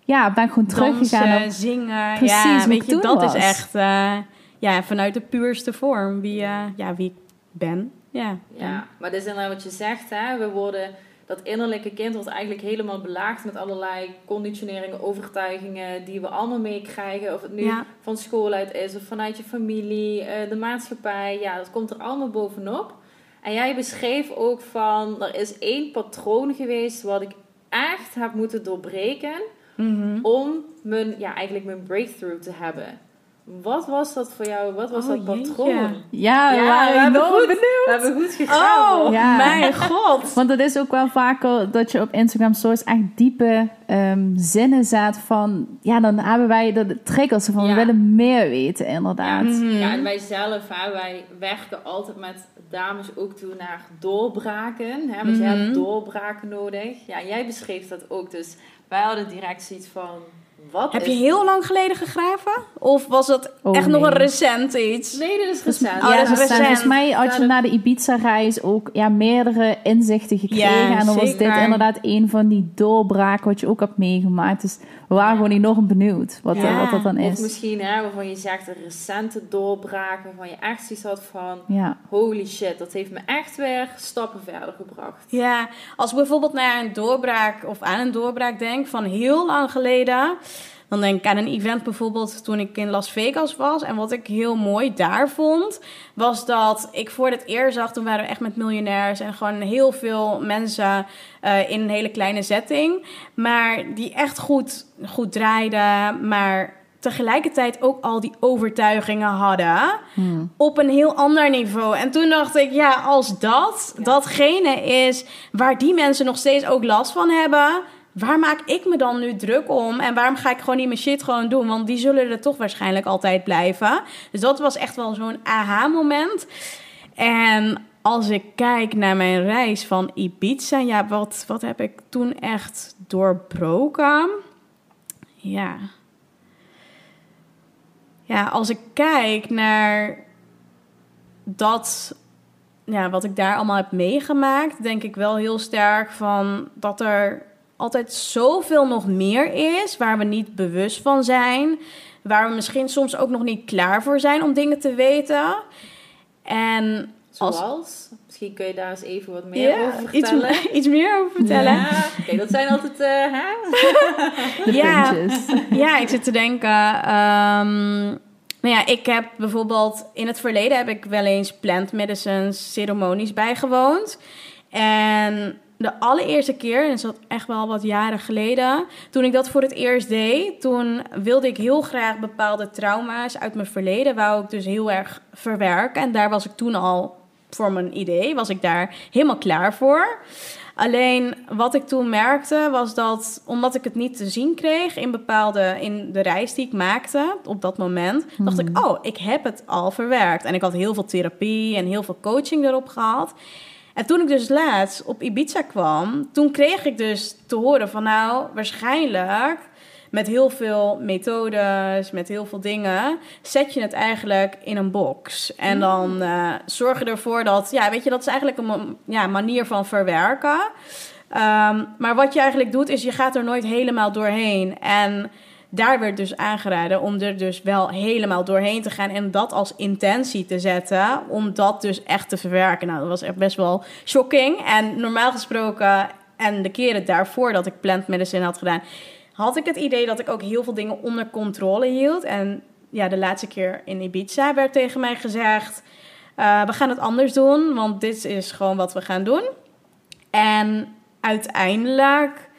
[0.05, 2.17] Ja, ben ik gewoon teruggegaan Dansen, op zingen.
[2.17, 3.35] Precies, ja, weet je, dat was.
[3.35, 4.17] is echt eh,
[4.59, 7.15] ja, vanuit de puurste vorm wie, eh, ja, wie ik
[7.51, 7.91] ben.
[8.09, 8.37] Ja.
[8.53, 10.37] Ja, maar dat is inderdaad wat je zegt, hè.
[10.37, 10.89] We worden,
[11.25, 17.33] dat innerlijke kind wordt eigenlijk helemaal belaagd met allerlei conditioneringen, overtuigingen die we allemaal meekrijgen.
[17.33, 17.85] Of het nu Ja.
[18.01, 21.39] van school uit is of vanuit je familie, eh, de maatschappij.
[21.41, 22.93] Ja, dat komt er allemaal bovenop.
[23.41, 27.31] En jij beschreef ook van, er is één patroon geweest wat ik
[27.69, 29.41] echt heb moeten doorbreken
[29.81, 30.19] Mhm.
[30.21, 32.99] om mijn, ja, eigenlijk mijn breakthrough te hebben.
[33.61, 34.73] Wat was dat voor jou?
[34.73, 35.67] Wat was Oh, dat patroon?
[35.67, 35.93] jeetje.
[36.09, 37.85] Ja, we Ja, waren we hebben enorm goed- benieuwd.
[37.85, 39.05] We hebben goed gegraven.
[39.05, 39.35] Oh, Ja.
[39.35, 40.33] mijn god.
[40.33, 44.83] Want het is ook wel vaker dat je op Instagram stories echt diepe ehm, zinnen
[44.83, 45.67] zet van...
[45.81, 49.43] Ja, dan hebben wij de triggers van we willen meer weten, inderdaad.
[49.45, 49.69] Ja, Mhm.
[49.77, 55.09] ja, en wij zelf, hè, wij werken altijd met dames ook toe naar doorbraken.
[55.09, 55.57] Hè, want je Mhm.
[55.57, 57.07] hebt doorbraken nodig.
[57.07, 58.31] Ja, jij beschreef dat ook.
[58.31, 58.55] Dus
[58.87, 60.09] wij hadden direct zoiets van,
[60.71, 61.07] wat Heb is...
[61.07, 62.51] je heel lang geleden gegraven?
[62.79, 65.17] Of was dat Oh, echt nog een recent iets?
[65.17, 66.03] Nee, dit is recent.
[66.03, 66.59] Oh, ja, dat is dus recent.
[66.59, 70.87] volgens mij had je dat- na de Ibiza-reis ook ja, meerdere inzichten gekregen.
[70.89, 74.61] Ja, en dan was dit inderdaad een van die doorbraken wat je ook hebt meegemaakt.
[74.61, 75.35] Dus we waren Ja.
[75.35, 76.79] gewoon enorm benieuwd wat, Ja.
[76.79, 77.39] wat dat dan Of is.
[77.39, 81.97] misschien hè, waarvan je zegt een recente doorbraak, waarvan je echt zoiets had van, Ja.
[82.09, 85.23] holy shit, dat heeft me echt weer stappen verder gebracht.
[85.27, 89.71] Ja, als ik bijvoorbeeld naar een doorbraak of aan een doorbraak denk van heel lang
[89.71, 90.37] geleden,
[90.91, 93.83] dan denk ik aan een event bijvoorbeeld toen ik in Las Vegas was.
[93.83, 95.79] En wat ik heel mooi daar vond,
[96.13, 99.61] was dat ik voor het eerst zag, toen waren we echt met miljonairs en gewoon
[99.61, 101.05] heel veel mensen
[101.41, 108.03] eh, in een hele kleine setting, maar die echt goed, goed draaiden, maar tegelijkertijd ook
[108.03, 109.79] al die overtuigingen hadden
[110.13, 110.51] Hmm.
[110.57, 111.97] op een heel ander niveau.
[111.97, 114.03] En toen dacht ik, ja, als dat Ja.
[114.03, 118.97] datgene is waar die mensen nog steeds ook last van hebben, waar maak ik me
[118.97, 119.99] dan nu druk om?
[119.99, 121.67] En waarom ga ik gewoon niet mijn shit gewoon doen?
[121.67, 124.01] Want die zullen er toch waarschijnlijk altijd blijven.
[124.31, 126.47] Dus dat was echt wel zo'n aha-moment.
[127.15, 132.39] En als ik kijk naar mijn reis van Ibiza, ja, wat, wat heb ik toen
[132.39, 134.29] echt doorbroken?
[135.35, 135.77] Ja.
[138.23, 140.17] Ja, als ik kijk naar
[141.43, 142.15] dat,
[142.83, 147.45] ja, wat ik daar allemaal heb meegemaakt, denk ik wel heel sterk van dat er
[147.81, 151.79] altijd zoveel nog meer is waar we niet bewust van zijn.
[152.21, 155.55] Waar we misschien soms ook nog niet klaar voor zijn om dingen te weten.
[156.43, 158.09] En als, Zoals?
[158.25, 160.55] Misschien kun je daar eens even wat meer Ja, over iets, vertellen.
[160.77, 161.73] iets meer over vertellen.
[161.73, 163.45] Ja, Oké, dat zijn altijd, eh, hè?
[164.65, 165.13] De Ja.
[165.69, 166.69] Ja, ik zit te denken.
[167.03, 168.03] ehm,
[168.61, 173.33] nou ja, ik heb bijvoorbeeld in het verleden heb ik wel eens plant medicines ceremonies
[173.33, 174.19] bijgewoond.
[174.69, 179.49] En de allereerste keer, en dat is echt wel wat jaren geleden, toen ik dat
[179.49, 184.43] voor het eerst deed, toen wilde ik heel graag bepaalde trauma's uit mijn verleden, wou
[184.43, 186.01] ik dus heel erg verwerken.
[186.01, 187.15] En daar was ik toen al
[187.49, 190.19] voor mijn idee, was ik daar helemaal klaar voor.
[190.75, 195.11] Alleen wat ik toen merkte was dat omdat ik het niet te zien kreeg in
[195.11, 199.43] bepaalde in de reis die ik maakte op dat moment, dacht ik, oh, ik heb
[199.43, 200.43] het al verwerkt.
[200.43, 203.33] En ik had heel veel therapie en heel veel coaching erop gehad.
[203.93, 208.03] En toen ik dus laatst op Ibiza kwam, toen kreeg ik dus te horen van
[208.03, 209.59] nou, waarschijnlijk
[210.11, 215.55] met heel veel methodes, met heel veel dingen, zet je het eigenlijk in een box.
[215.55, 219.27] En dan eh, zorg je ervoor dat, ja, weet je, dat is eigenlijk een ja,
[219.27, 220.59] manier van verwerken.
[221.29, 224.79] Ehm, maar wat je eigenlijk doet, is je gaat er nooit helemaal doorheen.
[224.79, 225.31] En
[225.73, 229.75] daar werd dus aangeraden om er dus wel helemaal doorheen te gaan en dat als
[229.75, 232.87] intentie te zetten, om dat dus echt te verwerken.
[232.87, 234.65] Nou, dat was echt best wel shocking.
[234.65, 238.81] En normaal gesproken, en de keren daarvoor dat ik plant medicine had gedaan,
[239.33, 242.23] had ik het idee dat ik ook heel veel dingen onder controle hield.
[242.23, 245.83] En ja, de laatste keer in Ibiza werd tegen mij gezegd:
[246.35, 249.43] eh, we gaan het anders doen, want dit is gewoon wat we gaan doen.
[250.29, 252.49] En uiteindelijk,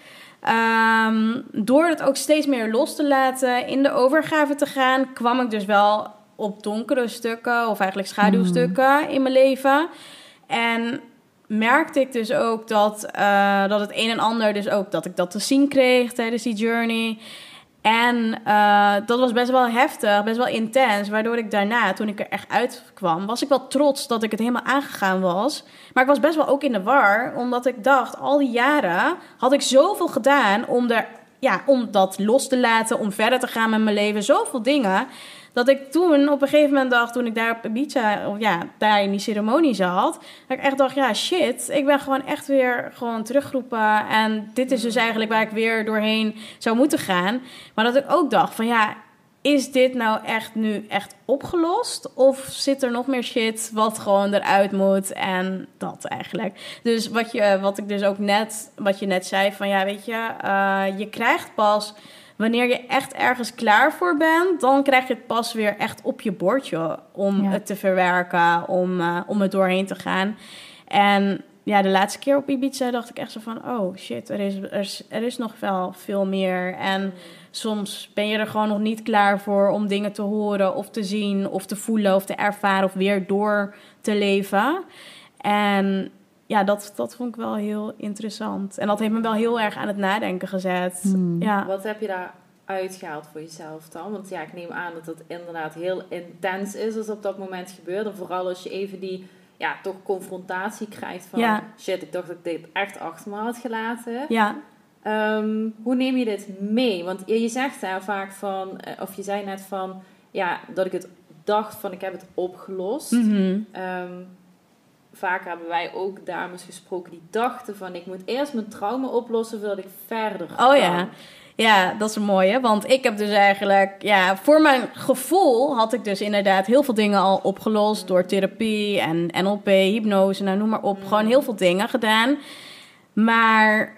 [0.43, 5.41] ehm, door het ook steeds meer los te laten, in de overgave te gaan, kwam
[5.41, 9.89] ik dus wel op donkere stukken, of eigenlijk schaduwstukken in mijn leven.
[10.47, 11.01] En
[11.47, 15.17] merkte ik dus ook dat, eh, dat het een en ander, dus ook dat ik
[15.17, 17.19] dat te zien kreeg tijdens die journey.
[17.83, 21.09] En eh, dat was best wel heftig, best wel intens.
[21.09, 24.41] Waardoor ik daarna, toen ik er echt uitkwam, was ik wel trots dat ik het
[24.41, 25.65] helemaal aangegaan was.
[25.93, 29.17] Maar ik was best wel ook in de war, omdat ik dacht, al die jaren
[29.39, 31.07] had ik zoveel gedaan om, er,
[31.39, 34.23] ja, om dat los te laten, om verder te gaan met mijn leven.
[34.23, 35.07] Zoveel dingen.
[35.53, 38.59] Dat ik toen op een gegeven moment dacht, toen ik daar op Ibiza, of ja,
[38.79, 40.13] daar in die ceremonie zat,
[40.49, 44.07] dat ik echt dacht, ja shit, ik ben gewoon echt weer gewoon teruggeroepen.
[44.09, 47.41] En dit is dus eigenlijk waar ik weer doorheen zou moeten gaan.
[47.75, 48.97] Maar dat ik ook dacht van ja,
[49.43, 52.15] is dit nou echt nu echt opgelost?
[52.15, 55.13] Of zit er nog meer shit wat gewoon eruit moet?
[55.13, 56.79] En dat eigenlijk.
[56.83, 60.05] Dus wat, je, wat ik dus ook net, wat je net zei, van ja, weet
[60.05, 61.95] je, eh, je krijgt pas
[62.43, 66.21] wanneer je echt ergens klaar voor bent, dan krijg je het pas weer echt op
[66.21, 67.51] je bordje om Ja.
[67.51, 70.37] het te verwerken, om, eh, om het doorheen te gaan.
[70.89, 73.69] En ja, de laatste keer op Ibiza dacht ik echt zo van...
[73.69, 76.75] oh shit, er is, er is, er is nog wel veel meer.
[76.75, 77.13] En
[77.51, 80.75] soms ben je er gewoon nog niet klaar voor om dingen te horen...
[80.75, 82.85] of te zien, of te voelen, of te ervaren...
[82.85, 84.85] of weer door te leven.
[85.41, 86.11] En
[86.47, 88.79] ja, dat, dat vond ik wel heel interessant.
[88.79, 91.01] En dat heeft me wel heel erg aan het nadenken gezet.
[91.03, 91.43] Hmm.
[91.43, 91.67] Ja.
[91.67, 94.13] Wat heb je daar uitgehaald voor jezelf dan?
[94.13, 97.71] Want ja, ik neem aan dat het inderdaad heel intens is als op dat moment
[97.71, 98.07] gebeurt.
[98.07, 99.27] En vooral als je even die,
[99.57, 101.41] ja, toch confrontatie krijgt van...
[101.41, 101.63] Ja.
[101.79, 104.25] Shit, ik dacht dat ik dit echt achter me had gelaten.
[104.29, 104.57] Ja,
[105.03, 107.05] Ehm, hoe neem je dit mee?
[107.05, 110.87] Want je, je zegt daar vaak van, eh, of je zei net van, ja, dat
[110.87, 111.09] ik het
[111.45, 113.13] dacht van ik heb het opgelost.
[113.13, 114.21] Ehm,
[115.13, 119.59] vaak hebben wij ook dames gesproken die dachten van ik moet eerst mijn trauma oplossen
[119.59, 120.77] voordat ik verder Oh kan.
[120.79, 121.09] ja.
[121.57, 122.61] Ja, dat is een mooie.
[122.61, 126.95] Want ik heb dus eigenlijk, ja, voor mijn gevoel had ik dus inderdaad heel veel
[126.95, 131.05] dingen al opgelost door therapie en NLP, hypnose, nou noem maar op.
[131.07, 132.37] Gewoon heel veel dingen gedaan.
[133.13, 133.93] Maar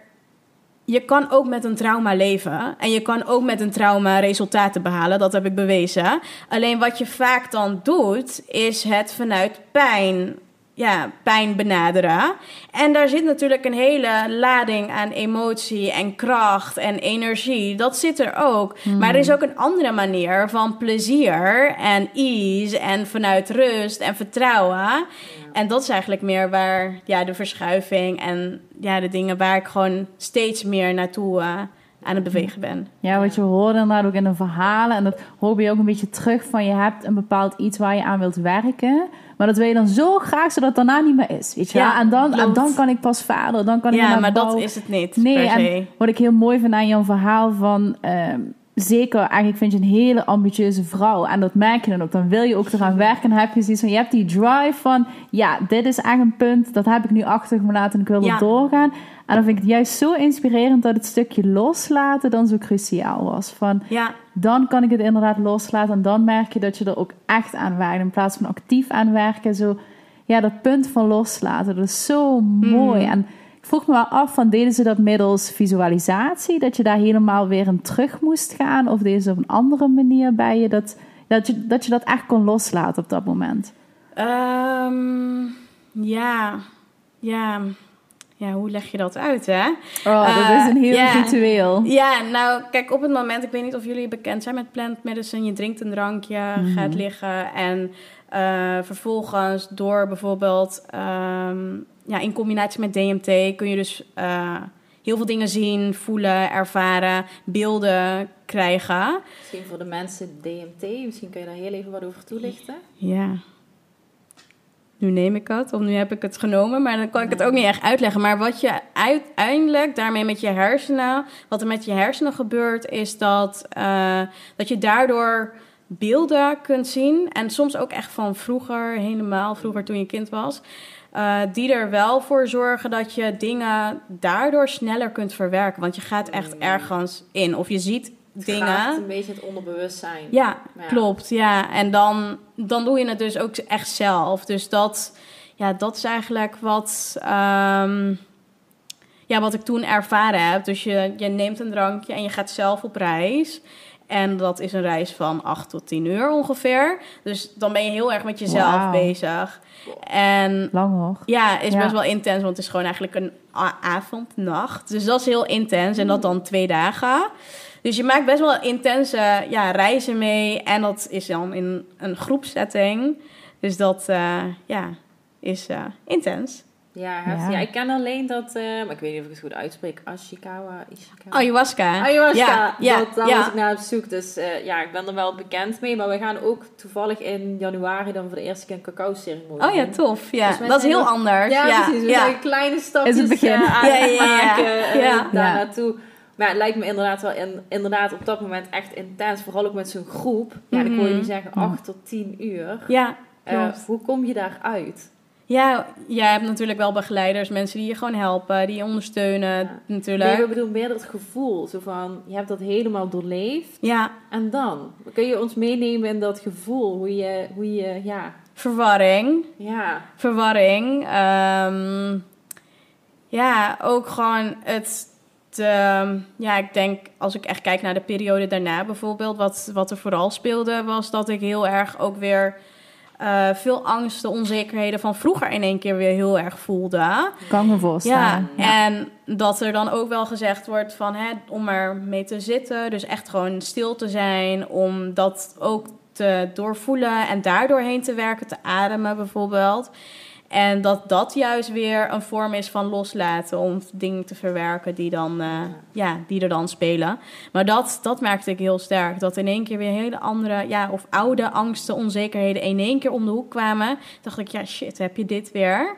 [0.84, 2.74] je kan ook met een trauma leven.
[2.78, 5.18] En je kan ook met een trauma resultaten behalen.
[5.18, 6.20] Dat heb ik bewezen.
[6.48, 10.38] Alleen wat je vaak dan doet, is het vanuit pijn.
[10.76, 12.34] Ja, pijn benaderen.
[12.70, 17.76] En daar zit natuurlijk een hele lading aan emotie en kracht en energie.
[17.76, 18.76] Dat zit er ook.
[18.98, 24.16] Maar er is ook een andere manier van plezier en ease en vanuit rust en
[24.16, 25.06] vertrouwen.
[25.52, 29.66] En dat is eigenlijk meer waar ja, de verschuiving en ja, de dingen waar ik
[29.66, 31.60] gewoon steeds meer naartoe eh,
[32.02, 32.88] aan het bewegen ben.
[33.00, 34.96] Ja, wat je hoorde inderdaad ook in de verhalen.
[34.96, 37.96] En dat hoor je ook een beetje terug van je hebt een bepaald iets waar
[37.96, 39.08] je aan wilt werken.
[39.36, 41.54] Maar dat wil je dan zo graag zodat het daarna niet meer is.
[41.54, 42.00] Weet je Ja?
[42.00, 43.64] En, dan, en dan kan ik pas verder.
[43.64, 45.68] Dan kan ik Ja, maar dat is het niet Nee, per se.
[45.68, 47.96] en wat ik heel mooi vind aan jouw verhaal van...
[48.00, 48.40] ehm,
[48.74, 51.24] zeker, eigenlijk vind je een hele ambitieuze vrouw.
[51.24, 52.12] En dat merk je dan ook.
[52.12, 53.30] Dan wil je ook eraan werken.
[53.30, 55.06] En heb je zoiets van, je hebt die drive van...
[55.30, 56.74] Ja, dit is echt een punt.
[56.74, 58.32] Dat heb ik nu achter me laten en ik wil Ja.
[58.32, 58.92] er doorgaan.
[59.26, 63.24] En dan vind ik het juist zo inspirerend dat het stukje loslaten dan zo cruciaal
[63.24, 63.50] was.
[63.50, 65.94] Van, Ja, dan kan ik het inderdaad loslaten.
[65.94, 68.00] En dan merk je dat je er ook echt aan werkt.
[68.00, 69.54] In plaats van actief aan werken.
[69.54, 69.78] Zo,
[70.24, 71.76] ja, dat punt van loslaten.
[71.76, 73.04] Dat is zo mooi.
[73.04, 73.26] En
[73.66, 76.58] vroeg me wel af, van, deden ze dat middels visualisatie?
[76.58, 78.88] Dat je daar helemaal weer in terug moest gaan?
[78.88, 80.68] Of deden ze op een andere manier bij je?
[80.68, 80.96] Dat,
[81.26, 83.72] dat, je, dat je dat echt kon loslaten op dat moment?
[84.14, 85.42] Ehm,
[85.92, 86.54] ja,
[87.18, 87.60] ja,
[88.36, 89.66] ja, hoe leg je dat uit, hè?
[90.06, 91.82] Oh, dat Eh, is een heel ritueel.
[91.84, 95.02] Ja, nou, kijk, op het moment, ik weet niet of jullie bekend zijn met plant
[95.04, 95.44] medicine.
[95.46, 96.40] Je drinkt een drankje,
[96.74, 97.90] gaat liggen en
[98.28, 101.66] eh, vervolgens door bijvoorbeeld, ehm,
[102.06, 104.62] ja, in combinatie met DMT kun je dus eh,
[105.02, 109.20] heel veel dingen zien, voelen, ervaren, beelden krijgen.
[109.38, 112.74] Misschien voor de mensen DMT, misschien kun je daar heel even wat over toelichten.
[112.94, 113.36] Ja.
[114.98, 117.42] Nu neem ik het, of nu heb ik het genomen, maar dan kan ik het
[117.42, 118.20] ook niet echt uitleggen.
[118.20, 123.18] Maar wat je uiteindelijk daarmee met je hersenen, wat er met je hersenen gebeurt, is
[123.18, 124.20] dat, eh,
[124.56, 125.54] dat je daardoor
[125.86, 127.28] beelden kunt zien.
[127.32, 130.60] En soms ook echt van vroeger, helemaal vroeger toen je kind was.
[131.14, 135.80] Eh, die er wel voor zorgen dat je dingen daardoor sneller kunt verwerken.
[135.80, 137.56] Want je gaat echt ergens in.
[137.56, 138.66] Of je ziet Het dingen.
[138.66, 140.24] raakt een beetje het onderbewustzijn.
[140.30, 140.86] Ja, Ja.
[140.86, 141.28] klopt.
[141.28, 144.44] Ja, en dan, dan doe je het dus ook echt zelf.
[144.44, 145.16] Dus dat,
[145.54, 148.14] ja, dat is eigenlijk wat, ehm,
[149.26, 150.64] ja, wat ik toen ervaren heb.
[150.64, 153.60] Dus je, je neemt een drankje en je gaat zelf op reis.
[154.06, 157.00] En dat is een reis van 8 tot 10 uur ongeveer.
[157.22, 159.60] Dus dan ben je heel erg met jezelf bezig.
[160.10, 161.18] En Lang hoor.
[161.26, 161.78] ja, is Ja.
[161.78, 163.32] best wel intens, want het is gewoon eigenlijk een
[163.80, 164.88] avond, nacht.
[164.88, 167.26] Dus dat is heel intens en dat dan twee dagen.
[167.82, 172.16] Dus je maakt best wel intense ja, reizen mee en dat is dan in een
[172.16, 173.18] groepsetting.
[173.60, 174.88] Dus dat eh, ja,
[175.40, 176.64] is eh, intens.
[176.96, 177.44] Ja, heftig.
[177.46, 177.50] Ja.
[177.52, 180.00] ja, ik ken alleen dat, eh, maar ik weet niet of ik het goed uitspreek,
[180.04, 181.36] Ashikawa, Ishikawa.
[181.36, 182.02] Ayahuasca.
[182.02, 183.36] Ayahuasca, Ja, ja, dat, daar ja.
[183.38, 184.08] was ik naar op zoek.
[184.08, 185.96] Dus eh, ja, ik ben er wel bekend mee.
[185.96, 189.74] Maar we gaan ook toevallig in januari dan voor de eerste keer een cacao-ceremonie Oh
[189.74, 190.30] ja, tof.
[190.32, 191.52] Ja, Dus dat is heel anders.
[191.52, 192.02] Ja, precies.
[192.04, 193.52] We zijn kleine stapjes Is het begin.
[193.54, 195.28] aan het maken Ja.
[195.32, 195.94] daar naartoe.
[196.36, 199.42] Maar het lijkt me inderdaad wel in, inderdaad op dat moment echt intens.
[199.42, 200.52] Vooral ook met zo'n groep.
[200.68, 202.78] Ja, dan kon je niet zeggen 8 tot 10 uur.
[202.88, 203.84] Ja, klopt.
[203.86, 205.12] hoe kom je daaruit?
[205.46, 209.80] Ja, jij hebt natuurlijk wel begeleiders, mensen die je gewoon helpen, die je ondersteunen Ja.
[209.86, 210.30] natuurlijk.
[210.30, 211.66] Nee, we bedoelen meer het gevoel.
[211.66, 213.78] Zo van, je hebt dat helemaal doorleefd.
[213.80, 214.92] Ja, En dan?
[215.12, 216.96] Kun je ons meenemen in dat gevoel?
[216.96, 219.44] Hoe je, hoe je ja, verwarring.
[219.56, 220.00] ja.
[220.16, 221.04] verwarring.
[221.06, 222.18] Ehm,
[223.28, 225.12] ja, ook gewoon het.
[225.54, 229.90] De, ja, ik denk als ik echt kijk naar de periode daarna bijvoorbeeld, wat, wat
[229.90, 232.56] er vooral speelde, was dat ik heel erg ook weer
[233.24, 237.30] eh, veel angsten, onzekerheden van vroeger in één keer weer heel erg voelde.
[237.48, 238.50] Kan me voorstellen.
[238.56, 242.40] Ja, en dat er dan ook wel gezegd wordt van hè, om er mee te
[242.40, 248.02] zitten, dus echt gewoon stil te zijn, om dat ook te doorvoelen en daardoor heen
[248.02, 249.90] te werken, te ademen bijvoorbeeld.
[250.54, 255.10] En dat dat juist weer een vorm is van loslaten om dingen te verwerken die,
[255.10, 255.60] dan, uh,
[255.92, 257.18] ja, die er dan spelen.
[257.52, 259.20] Maar dat, dat merkte ik heel sterk.
[259.20, 263.10] Dat in één keer weer hele andere, ja, of oude angsten, onzekerheden in één keer
[263.10, 263.98] om de hoek kwamen.
[264.20, 265.96] Dacht ik, ja, shit, heb je dit weer?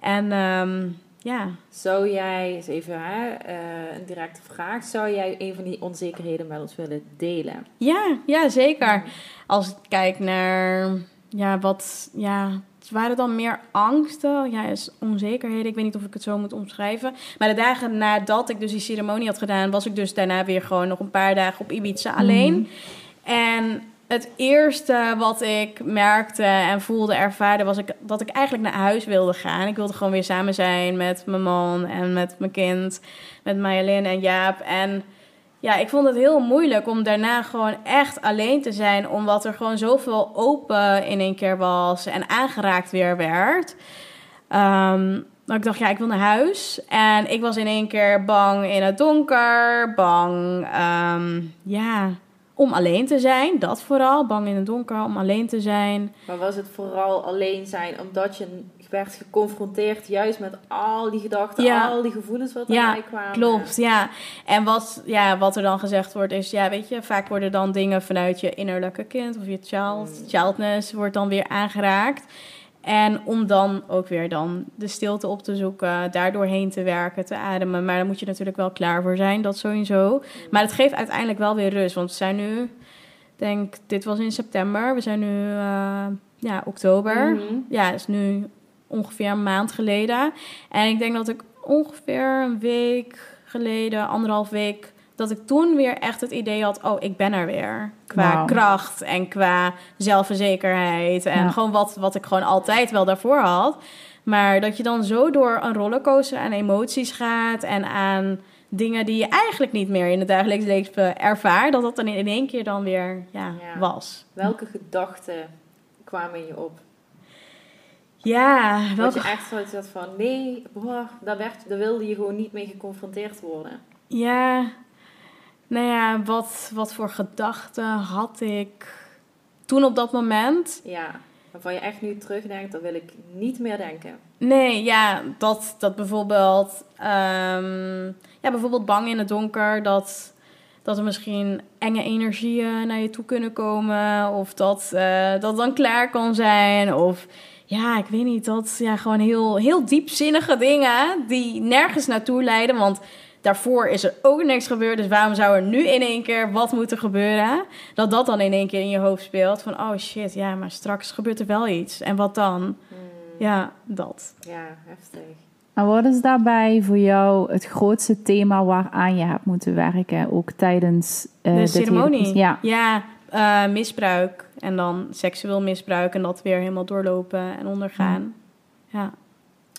[0.00, 1.48] En um, ja.
[1.68, 6.46] Zou jij, eens even hè, uh, een directe vraag, zou jij een van die onzekerheden
[6.46, 7.66] met ons willen delen?
[7.76, 9.02] Ja, ja zeker.
[9.46, 10.90] Als ik kijk naar
[11.28, 12.60] ja, wat, ja,
[12.90, 15.66] waren dan meer angsten, ja, is onzekerheden.
[15.66, 17.14] Ik weet niet of ik het zo moet omschrijven.
[17.38, 20.62] Maar de dagen nadat ik dus die ceremonie had gedaan, was ik dus daarna weer
[20.62, 22.54] gewoon nog een paar dagen op Ibiza alleen.
[22.54, 23.32] Mhm.
[23.32, 28.82] En het eerste wat ik merkte en voelde, ervaarde, was ik, dat ik eigenlijk naar
[28.82, 29.66] huis wilde gaan.
[29.66, 33.00] Ik wilde gewoon weer samen zijn met mijn man en met mijn kind,
[33.42, 34.60] met Marjolein en Jaap.
[34.60, 35.02] En
[35.60, 39.54] ja, ik vond het heel moeilijk om daarna gewoon echt alleen te zijn, omdat er
[39.54, 43.76] gewoon zoveel open in één keer was en aangeraakt weer werd.
[44.48, 46.80] Um, dat ik dacht, ja, ik wil naar huis.
[46.88, 50.66] En ik was in één keer bang in het donker, bang,
[51.14, 52.10] um, ja,
[52.54, 53.58] om alleen te zijn.
[53.58, 56.14] Dat vooral, bang in het donker, om alleen te zijn.
[56.26, 61.82] Maar was het vooral alleen zijn omdat je werd geconfronteerd juist met al die gedachten,
[61.82, 63.32] al die gevoelens wat erbij ja, kwamen.
[63.32, 64.08] Klopt, ja.
[64.46, 67.72] En wat, ja, wat er dan gezegd wordt is, ja, weet je, vaak worden dan
[67.72, 70.28] dingen vanuit je innerlijke kind of je child, mm.
[70.28, 72.24] childness wordt dan weer aangeraakt.
[72.80, 77.24] En om dan ook weer dan de stilte op te zoeken, daardoor heen te werken,
[77.24, 77.84] te ademen.
[77.84, 80.12] Maar daar moet je natuurlijk wel klaar voor zijn, dat sowieso.
[80.12, 80.22] Mm.
[80.50, 82.70] Maar het geeft uiteindelijk wel weer rust, want we zijn nu,
[83.36, 87.26] denk, dit was in september, we zijn nu, uh, ja, oktober.
[87.26, 87.66] Mm-hmm.
[87.68, 88.46] Ja, is nu
[88.90, 90.32] ongeveer een maand geleden.
[90.68, 95.98] En ik denk dat ik ongeveer een week geleden, anderhalf week, dat ik toen weer
[95.98, 97.92] echt het idee had: oh, ik ben er weer.
[98.06, 101.26] Qua kracht en qua zelfverzekerheid.
[101.26, 103.76] En gewoon wat, wat ik gewoon altijd wel daarvoor had.
[104.22, 109.16] Maar dat je dan zo door een rollercoaster aan emoties gaat en aan dingen die
[109.16, 112.64] je eigenlijk niet meer in het dagelijks leven ervaart, dat dat dan in één keer
[112.64, 114.24] dan weer ja, was.
[114.32, 115.50] Welke gedachten
[116.04, 116.80] kwamen je op?
[118.22, 119.04] Ja, wel.
[119.04, 122.52] Dat je echt zoiets had van, nee, boah, daar, werd, daar wilde je gewoon niet
[122.52, 123.80] mee geconfronteerd worden.
[124.06, 124.70] Ja,
[125.66, 128.94] nou ja, wat, wat voor gedachten had ik
[129.64, 130.80] toen op dat moment?
[130.84, 134.18] Ja, waarvan je echt nu terugdenkt, dat wil ik niet meer denken.
[134.38, 140.34] Nee, ja, dat, dat bijvoorbeeld, um, ja, bijvoorbeeld bang in het donker, dat,
[140.82, 145.74] dat er misschien enge energieën naar je toe kunnen komen, of dat uh, dat dan
[145.74, 147.26] klaar kan zijn, of
[147.70, 152.76] ja, ik weet niet, dat ja, gewoon heel, heel diepzinnige dingen die nergens naartoe leiden.
[152.76, 153.00] Want
[153.40, 154.96] daarvoor is er ook niks gebeurd.
[154.96, 157.64] Dus waarom zou er nu in één keer wat moeten gebeuren?
[157.94, 159.62] Dat dat dan in één keer in je hoofd speelt.
[159.62, 162.00] Van oh shit, ja, maar straks gebeurt er wel iets.
[162.00, 162.60] En wat dan?
[162.60, 162.98] Hmm.
[163.38, 164.34] Ja, dat.
[164.40, 165.36] Ja, heftig.
[165.74, 170.32] En wat is daarbij voor jou het grootste thema waaraan je hebt moeten werken?
[170.32, 172.34] Ook tijdens uh, de ceremonie?
[172.34, 172.58] ja.
[172.62, 173.02] ja,
[173.34, 178.34] uh, misbruik en dan seksueel misbruik en dat weer helemaal doorlopen en ondergaan.
[178.86, 179.10] Ja.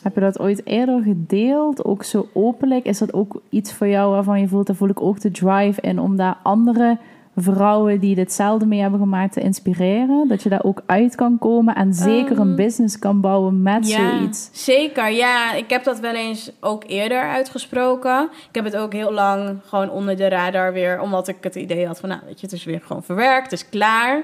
[0.02, 1.86] Heb je dat ooit eerder gedeeld?
[1.86, 2.86] Ook zo openlijk?
[2.86, 5.82] Is dat ook iets voor jou waarvan je voelt, daar voel ik ook de drive
[5.82, 6.98] in om daar andere
[7.36, 10.28] vrouwen die ditzelfde mee hebben gemaakt te inspireren?
[10.28, 13.88] Dat je daar ook uit kan komen en zeker een ehm, business kan bouwen met
[13.88, 14.50] ja, zoiets?
[14.52, 15.54] Zeker, ja.
[15.54, 18.30] Ik heb dat wel eens ook eerder uitgesproken.
[18.50, 21.88] Ik heb het ook heel lang gewoon onder de radar weer, omdat ik het idee
[21.88, 24.24] had van, nou weet je, het is weer gewoon verwerkt, het is klaar.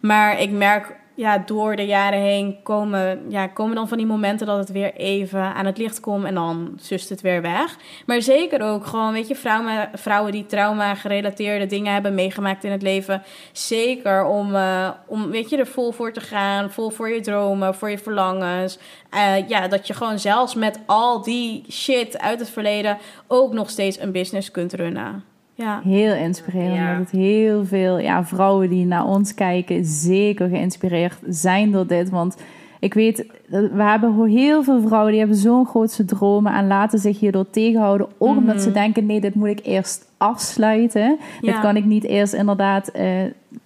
[0.00, 4.46] Maar ik merk ja, door de jaren heen komen, ja, komen dan van die momenten
[4.46, 7.76] dat het weer even aan het licht komt en dan zust het weer weg.
[8.06, 12.82] Maar zeker ook gewoon, weet je, vrouwen, vrouwen die trauma-gerelateerde dingen hebben meegemaakt in het
[12.82, 13.22] leven.
[13.52, 17.74] Zeker om, uh, om, weet je, er vol voor te gaan, vol voor je dromen,
[17.74, 18.78] voor je verlangens.
[19.14, 23.70] Uh, ja, dat je gewoon zelfs met al die shit uit het verleden ook nog
[23.70, 25.31] steeds een business kunt runnen.
[25.54, 25.80] Ja.
[25.84, 26.74] Heel inspirerend.
[26.76, 26.98] Ja.
[26.98, 32.10] Dat heel veel ja, vrouwen die naar ons kijken zeker geïnspireerd zijn door dit.
[32.10, 32.36] Want
[32.80, 37.20] ik weet, we hebben heel veel vrouwen die hebben zo'n grootse dromen en laten zich
[37.20, 38.06] hierdoor tegenhouden.
[38.18, 38.78] Ook omdat ze mhm.
[38.78, 41.18] denken, nee, dit moet ik eerst afsluiten.
[41.40, 43.04] Dit kan ik niet eerst inderdaad uh,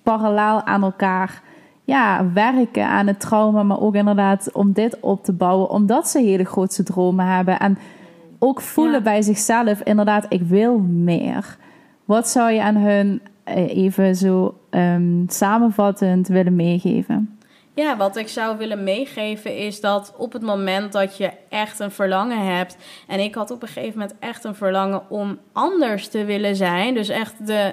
[0.02, 1.42] parallel aan elkaar
[1.84, 6.18] ja, werken aan het trauma, maar ook inderdaad om dit op te bouwen, omdat ze
[6.18, 7.58] hele grootse dromen hebben.
[7.58, 7.78] En
[8.38, 11.56] ook voelen bij zichzelf, inderdaad, ik wil meer.
[12.06, 17.38] Wat zou je aan hun eh, even zo um, samenvattend willen meegeven?
[17.74, 21.90] Ja, wat ik zou willen meegeven is dat op het moment dat je echt een
[21.90, 22.76] verlangen hebt.
[23.06, 26.94] En ik had op een gegeven moment echt een verlangen om anders te willen zijn.
[26.94, 27.72] Dus echt de,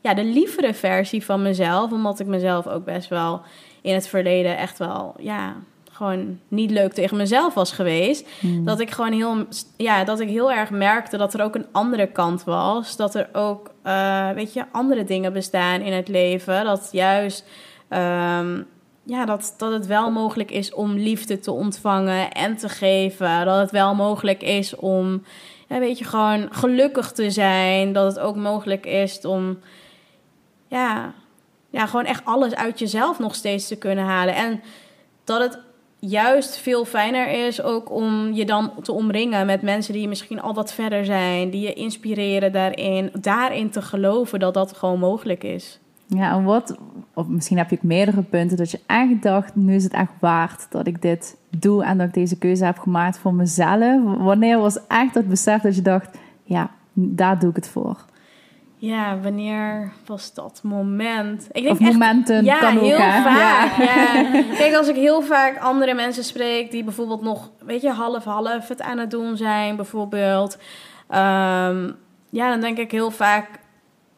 [0.00, 1.92] ja, de lievere versie van mezelf.
[1.92, 3.40] Omdat ik mezelf ook best wel
[3.82, 5.54] in het verleden echt wel, ja,
[5.94, 8.28] gewoon niet leuk tegen mezelf was geweest.
[8.40, 8.64] Hmm.
[8.64, 12.06] Dat ik gewoon heel, ja, dat ik heel erg merkte dat er ook een andere
[12.06, 12.96] kant was.
[12.96, 16.64] Dat er ook, eh, weet je, andere dingen bestaan in het leven.
[16.64, 17.44] Dat juist,
[17.88, 18.62] ehm,
[19.02, 23.44] ja, dat, dat het wel mogelijk is om liefde te ontvangen en te geven.
[23.44, 25.22] Dat het wel mogelijk is om,
[25.68, 27.92] ja, weet je, gewoon gelukkig te zijn.
[27.92, 29.58] Dat het ook mogelijk is om,
[30.68, 31.12] ja,
[31.70, 34.34] ja, gewoon echt alles uit jezelf nog steeds te kunnen halen.
[34.34, 34.62] En
[35.24, 35.58] dat het
[36.08, 40.54] juist veel fijner is ook om je dan te omringen met mensen die misschien al
[40.54, 45.78] wat verder zijn, die je inspireren daarin, daarin te geloven dat dat gewoon mogelijk is.
[46.06, 46.76] Ja, en wat,
[47.14, 50.12] of misschien heb je ook meerdere punten dat je echt dacht, nu is het echt
[50.20, 54.16] waard dat ik dit doe en dat ik deze keuze heb gemaakt voor mezelf.
[54.18, 58.04] Wanneer was echt dat besef dat je dacht, ja, daar doe ik het voor?
[58.84, 61.48] Ja, wanneer was dat moment?
[61.52, 63.22] Ik Of momenten ja, kan ook, heel hè?
[63.22, 63.76] vaak.
[63.76, 64.42] Ja.
[64.58, 68.82] Kijk, als ik heel vaak andere mensen spreek die bijvoorbeeld nog, weet je, half-half het
[68.82, 70.58] aan het doen zijn, bijvoorbeeld.
[71.08, 71.90] Ehm,
[72.30, 73.48] ja, dan denk ik heel vaak,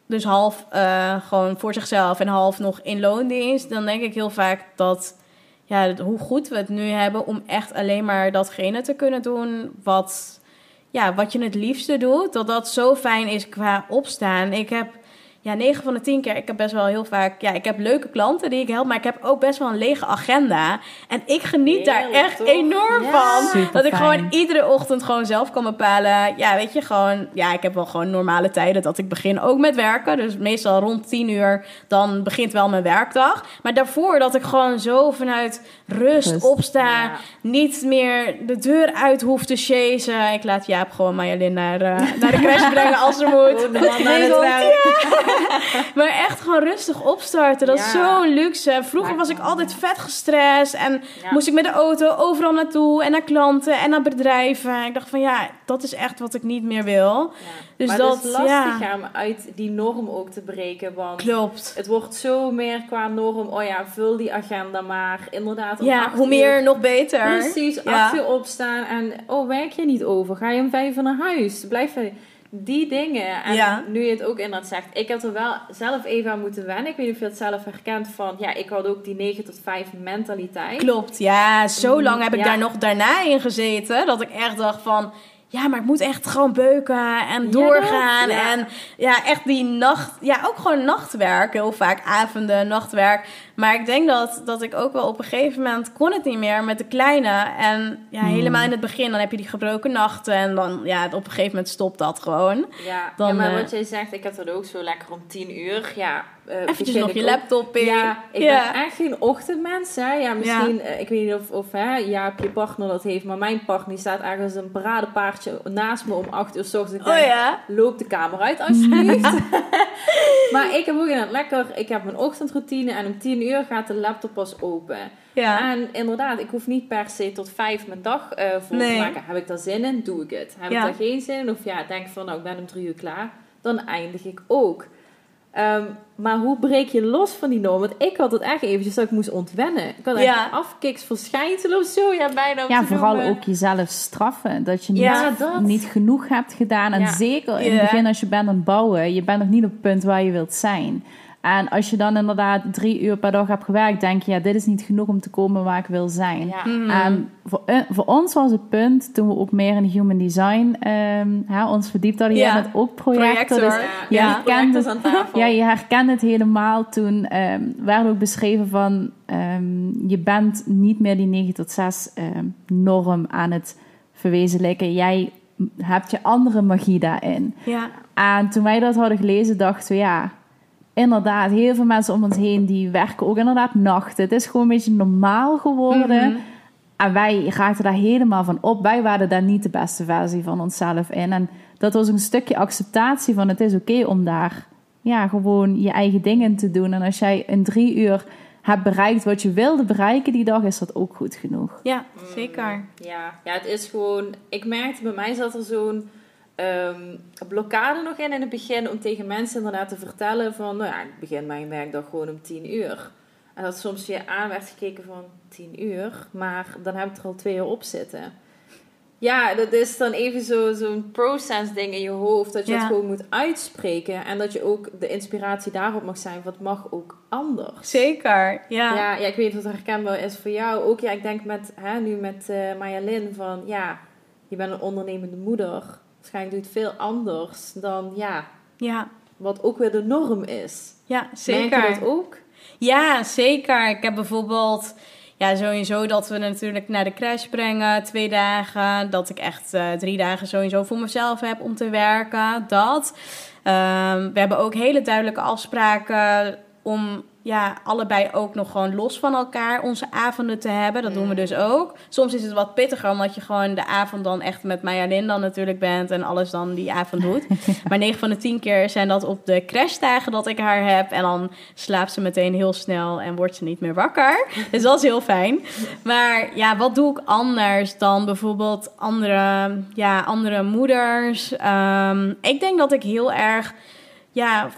[0.07, 3.69] dus half eh, gewoon voor zichzelf en half nog in loondienst.
[3.69, 5.17] Dan denk ik heel vaak dat,
[5.65, 9.71] ja, hoe goed we het nu hebben om echt alleen maar datgene te kunnen doen
[9.83, 10.36] wat
[10.97, 14.53] ja, wat je het liefste doet, dat dat zo fijn is qua opstaan.
[14.53, 14.87] Ik heb
[15.47, 17.79] ja, 9 van de 10 keer, ik heb best wel heel vaak, ja, ik heb
[17.79, 20.79] leuke klanten die ik help, maar ik heb ook best wel een lege agenda.
[21.07, 22.47] En ik geniet daar echt toch?
[22.47, 23.11] enorm Ja.
[23.11, 23.47] van.
[23.47, 24.03] Super dat ik fijn.
[24.19, 26.33] gewoon iedere ochtend gewoon zelf kan bepalen.
[26.37, 29.57] Ja, weet je, gewoon, ja, ik heb wel gewoon normale tijden dat ik begin ook
[29.57, 30.17] met werken.
[30.17, 33.45] Dus meestal rond 10 uur, dan begint wel mijn werkdag.
[33.63, 36.43] Maar daarvoor dat ik gewoon zo vanuit rust, Rust.
[36.45, 37.11] opsta, Ja.
[37.41, 40.33] niet meer de deur uit hoef te chasen.
[40.33, 43.61] Ik laat Jaap gewoon Marjolein naar, eh, naar de crash brengen als er moet.
[43.61, 43.71] Het
[44.03, 45.36] werk.
[45.95, 47.67] Maar echt gewoon rustig opstarten.
[47.67, 48.79] Dat is zo'n luxe.
[48.83, 50.73] Vroeger was ik altijd vet gestrest.
[50.73, 53.03] En moest ik met de auto overal naartoe.
[53.03, 54.85] En naar klanten en naar bedrijven.
[54.85, 57.31] Ik dacht van ja, dat is echt wat ik niet meer wil.
[57.77, 60.93] Dus maar dat, het is lastig om uit die norm ook te breken.
[60.93, 61.73] Want Klopt.
[61.75, 63.47] het wordt zo meer qua norm.
[63.47, 65.19] Oh ja, vul die agenda maar.
[65.29, 67.37] Inderdaad, Ja, hoe meer, uur- nog beter.
[67.39, 68.03] Precies, Ja.
[68.05, 68.83] acht uur opstaan.
[68.83, 70.35] En oh, werk je niet over?
[70.35, 71.65] Ga je om vijf uur naar huis?
[71.69, 72.11] Blijf je...
[72.49, 73.43] Die dingen.
[73.43, 73.83] En Ja.
[73.87, 74.85] nu je het ook inderdaad zegt.
[74.93, 76.87] Ik heb er wel zelf even aan moeten wennen.
[76.91, 78.35] Ik weet niet of je het zelf herkent van...
[78.39, 80.77] Ja, ik had ook die 9 tot 5 mentaliteit.
[80.77, 81.67] Klopt, ja.
[81.67, 82.45] Zo lang heb ik Ja.
[82.45, 84.05] daar nog daarna in gezeten.
[84.05, 85.13] Dat ik echt dacht van...
[85.49, 88.29] Ja, maar ik moet echt gewoon beuken en doorgaan.
[88.29, 88.51] ja.
[88.51, 88.67] En
[88.97, 90.11] ja, echt die nacht...
[90.21, 91.53] Ja, ook gewoon nachtwerk.
[91.53, 93.27] Heel vaak avonden, nachtwerk.
[93.57, 95.93] Maar ik denk dat, dat ik ook wel op een gegeven moment...
[95.93, 97.45] kon het niet meer met de kleine.
[97.57, 99.11] En ja, helemaal in het begin...
[99.11, 100.33] dan heb je die gebroken nachten.
[100.33, 102.65] En dan, ja, op een gegeven moment stopt dat gewoon.
[102.85, 105.21] Ja, Dan, ja, maar eh, wat jij zegt, ik heb dat ook zo lekker om
[105.27, 105.93] 10 uur.
[105.95, 107.85] Ja, eh, Eventjes nog je laptop in.
[107.85, 108.71] Ja, ik Ja.
[108.71, 109.95] ben echt geen ochtendmens.
[109.95, 110.13] Hè.
[110.13, 113.37] Ja, misschien, eh, ik weet niet of, of hè, Jaap, je partner dat heeft, maar
[113.37, 117.07] mijn partner die staat ergens een paradepaardje naast me om 8 uur s ochtends.
[117.07, 117.59] Oh ja?
[117.67, 119.31] loop de kamer uit alsjeblieft.
[120.53, 123.87] maar ik heb ook inderdaad lekker, ik heb mijn ochtendroutine en om 10 uur gaat
[123.87, 124.97] de laptop pas open.
[125.33, 125.71] Ja.
[125.71, 128.91] En inderdaad, ik hoef niet per se tot vijf mijn dag eh vol Nee.
[128.93, 129.23] te maken.
[129.25, 130.55] Heb ik daar zin in, doe ik het.
[130.59, 130.77] Heb Ja.
[130.77, 132.93] ik daar geen zin in, of ja, denk van nou, ik ben om drie uur
[132.93, 133.31] klaar,
[133.61, 134.87] dan eindig ik ook.
[135.51, 135.83] Ehm,
[136.15, 137.79] maar hoe breek je los van die norm?
[137.79, 139.87] Want ik had het echt eventjes dat ik moest ontwennen.
[139.89, 140.43] Ik had Ja.
[140.45, 142.13] echt afkiksverschijnsel of zo.
[142.13, 143.31] Ja, bijna Ja, vooral noemen.
[143.31, 144.63] ook jezelf straffen.
[144.63, 145.61] Dat je niet, Ja, dat.
[145.61, 146.93] niet genoeg hebt gedaan.
[146.93, 147.11] En Ja.
[147.11, 147.79] zeker in Ja.
[147.79, 149.13] het begin als je bent aan het bouwen.
[149.13, 151.03] Je bent nog niet op het punt waar je wilt zijn.
[151.41, 154.01] En als je dan inderdaad drie uur per dag hebt gewerkt...
[154.01, 156.47] denk je, ja, dit is niet genoeg om te komen waar ik wil zijn.
[156.47, 156.65] Ja.
[156.65, 156.89] Mhm.
[156.89, 160.75] En voor, eh, voor ons was het punt, toen we ook meer in human design
[160.79, 162.53] ehm, hè, ons verdiept hadden, Ja.
[162.53, 162.95] bent ook.
[162.95, 163.59] Projector.
[163.59, 163.75] Dus
[164.09, 165.55] Ja, Ja, het.
[165.55, 166.89] je herkent het helemaal.
[166.89, 172.11] Toen ehm, werd ook beschreven van, ehm, je bent niet meer die 9 tot 6
[172.13, 173.79] ehm, norm aan het
[174.13, 174.93] verwezenlijken.
[174.93, 175.31] Jij
[175.81, 177.53] hebt je andere magie daarin.
[177.65, 177.89] Ja.
[178.13, 180.31] En toen wij dat hadden gelezen, dachten we ja,
[180.97, 184.23] inderdaad, heel veel mensen om ons heen die werken ook inderdaad nachten.
[184.23, 186.31] Het is gewoon een beetje normaal geworden.
[186.31, 186.39] Mhm.
[186.95, 188.81] En wij raakten daar helemaal van op.
[188.81, 191.31] Wij waren daar niet de beste versie van onszelf in.
[191.31, 194.67] En dat was een stukje acceptatie van het is oké om daar
[195.01, 196.93] ja, gewoon je eigen dingen te doen.
[196.93, 198.25] En als jij in drie uur
[198.61, 201.79] hebt bereikt wat je wilde bereiken die dag, is dat ook goed genoeg.
[201.83, 202.85] ja, zeker.
[202.95, 204.25] Ja, ja, het is gewoon...
[204.49, 206.09] Ik merkte, bij mij zat er zo'n
[206.57, 207.15] ehm,
[207.47, 208.89] blokkade nog in in het begin...
[208.89, 210.77] om tegen mensen inderdaad te vertellen van...
[210.77, 213.11] Nou ja, ik begin mijn werkdag gewoon om 10 uur.
[213.53, 217.23] En dat soms je aan werd gekeken van 10 uur, maar dan heb ik er
[217.23, 218.33] al twee uur op zitten.
[219.19, 222.53] Ja, dat is dan even zo- zo'n process ding in je hoofd.
[222.53, 222.77] Dat je Ja.
[222.79, 224.25] het gewoon moet uitspreken.
[224.25, 226.41] En dat je ook de inspiratie daarop mag zijn.
[226.43, 227.89] Wat mag ook anders.
[227.89, 228.95] Zeker, ja.
[228.95, 230.83] Ja, ja, ik weet niet wat herkenbaar is voor jou.
[230.83, 233.99] Ook ja, ik denk met, hè, nu met eh Maya Lin van ja,
[234.47, 235.83] je bent een ondernemende moeder.
[236.31, 238.47] Waarschijnlijk doe je het veel anders dan ja,
[238.77, 239.07] Ja,
[239.37, 240.93] wat ook weer de norm is.
[241.05, 241.79] ja zeker.
[241.79, 242.37] Merk je dat ook?
[242.77, 243.89] Ja, zeker.
[243.89, 244.95] Ik heb bijvoorbeeld
[245.37, 249.09] ja, sowieso dat we natuurlijk naar de crash brengen, twee dagen.
[249.09, 252.65] Dat ik echt eh, drie dagen sowieso voor mezelf heb om te werken.
[252.67, 253.17] Dat.
[253.63, 259.35] Ehm, we hebben ook hele duidelijke afspraken om ja, allebei ook nog gewoon los van
[259.35, 261.01] elkaar onze avonden te hebben.
[261.01, 261.95] Dat doen we dus ook.
[262.09, 265.41] Soms is het wat pittiger, omdat je gewoon de avond dan echt met Marjolein dan
[265.41, 267.47] natuurlijk bent en alles dan die avond doet.
[267.89, 271.11] maar 9 van de 10 keer zijn dat op de crashdagen dat ik haar heb.
[271.11, 274.47] En dan slaapt ze meteen heel snel en wordt ze niet meer wakker.
[274.71, 275.59] Dus dat is heel fijn.
[276.03, 281.55] Maar ja, wat doe ik anders dan bijvoorbeeld andere, ja, andere moeders?
[281.55, 283.73] Ehm, ik denk dat ik heel erg,
[284.31, 284.69] ja,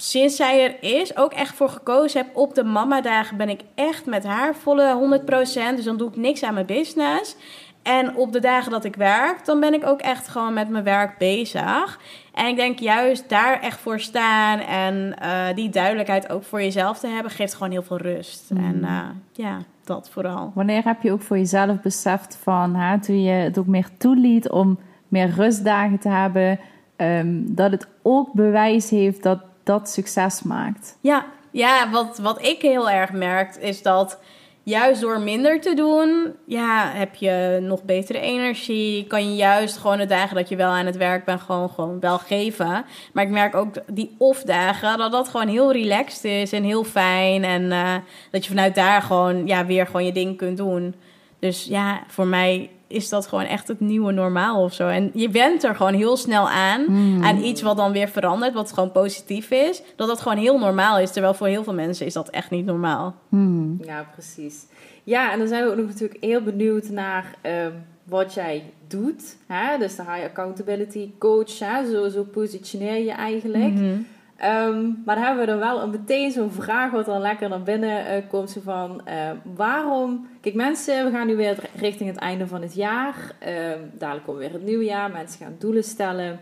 [0.00, 2.36] sinds zij er is, ook echt voor gekozen heb.
[2.36, 5.74] Op de mamadagen ben ik echt met haar volle 100%.
[5.76, 7.36] Dus dan doe ik niks aan mijn business.
[7.82, 10.84] En op de dagen dat ik werk, dan ben ik ook echt gewoon met mijn
[10.84, 12.00] werk bezig.
[12.34, 16.98] En ik denk juist daar echt voor staan en eh, die duidelijkheid ook voor jezelf
[16.98, 18.50] te hebben, geeft gewoon heel veel rust.
[18.50, 19.00] En eh,
[19.32, 20.52] ja, dat vooral.
[20.54, 24.50] Wanneer heb je ook voor jezelf beseft van, hè, toen je het ook meer toeliet
[24.50, 24.78] om
[25.08, 26.60] meer rustdagen te hebben,
[26.96, 29.38] ehm, dat het ook bewijs heeft dat
[29.68, 30.98] dat succes maakt?
[31.00, 34.18] Ja, ja wat, wat ik heel erg merk is dat
[34.62, 39.06] juist door minder te doen, ja, heb je nog betere energie.
[39.06, 42.00] Kan je juist gewoon de dagen dat je wel aan het werk bent, gewoon, gewoon
[42.00, 42.84] wel geven.
[43.12, 47.44] Maar ik merk ook die off-dagen, dat dat gewoon heel relaxed is en heel fijn.
[47.44, 47.94] En eh,
[48.30, 50.94] dat je vanuit daar gewoon, ja, weer gewoon je ding kunt doen.
[51.38, 54.88] Dus ja, voor mij is dat gewoon echt het nieuwe normaal of zo.
[54.88, 56.86] En je bent er gewoon heel snel aan.
[57.22, 59.82] Aan iets wat dan weer verandert, wat gewoon positief is.
[59.96, 61.12] Dat dat gewoon heel normaal is.
[61.12, 63.14] Terwijl voor heel veel mensen is dat echt niet normaal.
[63.28, 63.78] Hmm.
[63.84, 64.66] Ja, precies.
[65.04, 67.72] Ja, en dan zijn we ook nog natuurlijk heel benieuwd naar ehm,
[68.04, 69.36] wat jij doet.
[69.46, 69.78] Hè?
[69.78, 71.90] Dus de High Accountability Coach, hè?
[71.90, 73.72] Zo, zo positioneer je eigenlijk.
[73.72, 73.96] Mhm.
[74.38, 77.62] Ehm, maar dan hebben we dan wel een, meteen zo'n vraag wat dan lekker naar
[77.62, 78.50] binnen eh, komt.
[78.50, 80.28] Zo van, eh, waarom...
[80.40, 83.32] Kijk mensen, we gaan nu weer richting het einde van het jaar.
[83.38, 85.10] Ehm, dadelijk komt weer het nieuwe jaar.
[85.10, 86.40] Mensen gaan doelen stellen.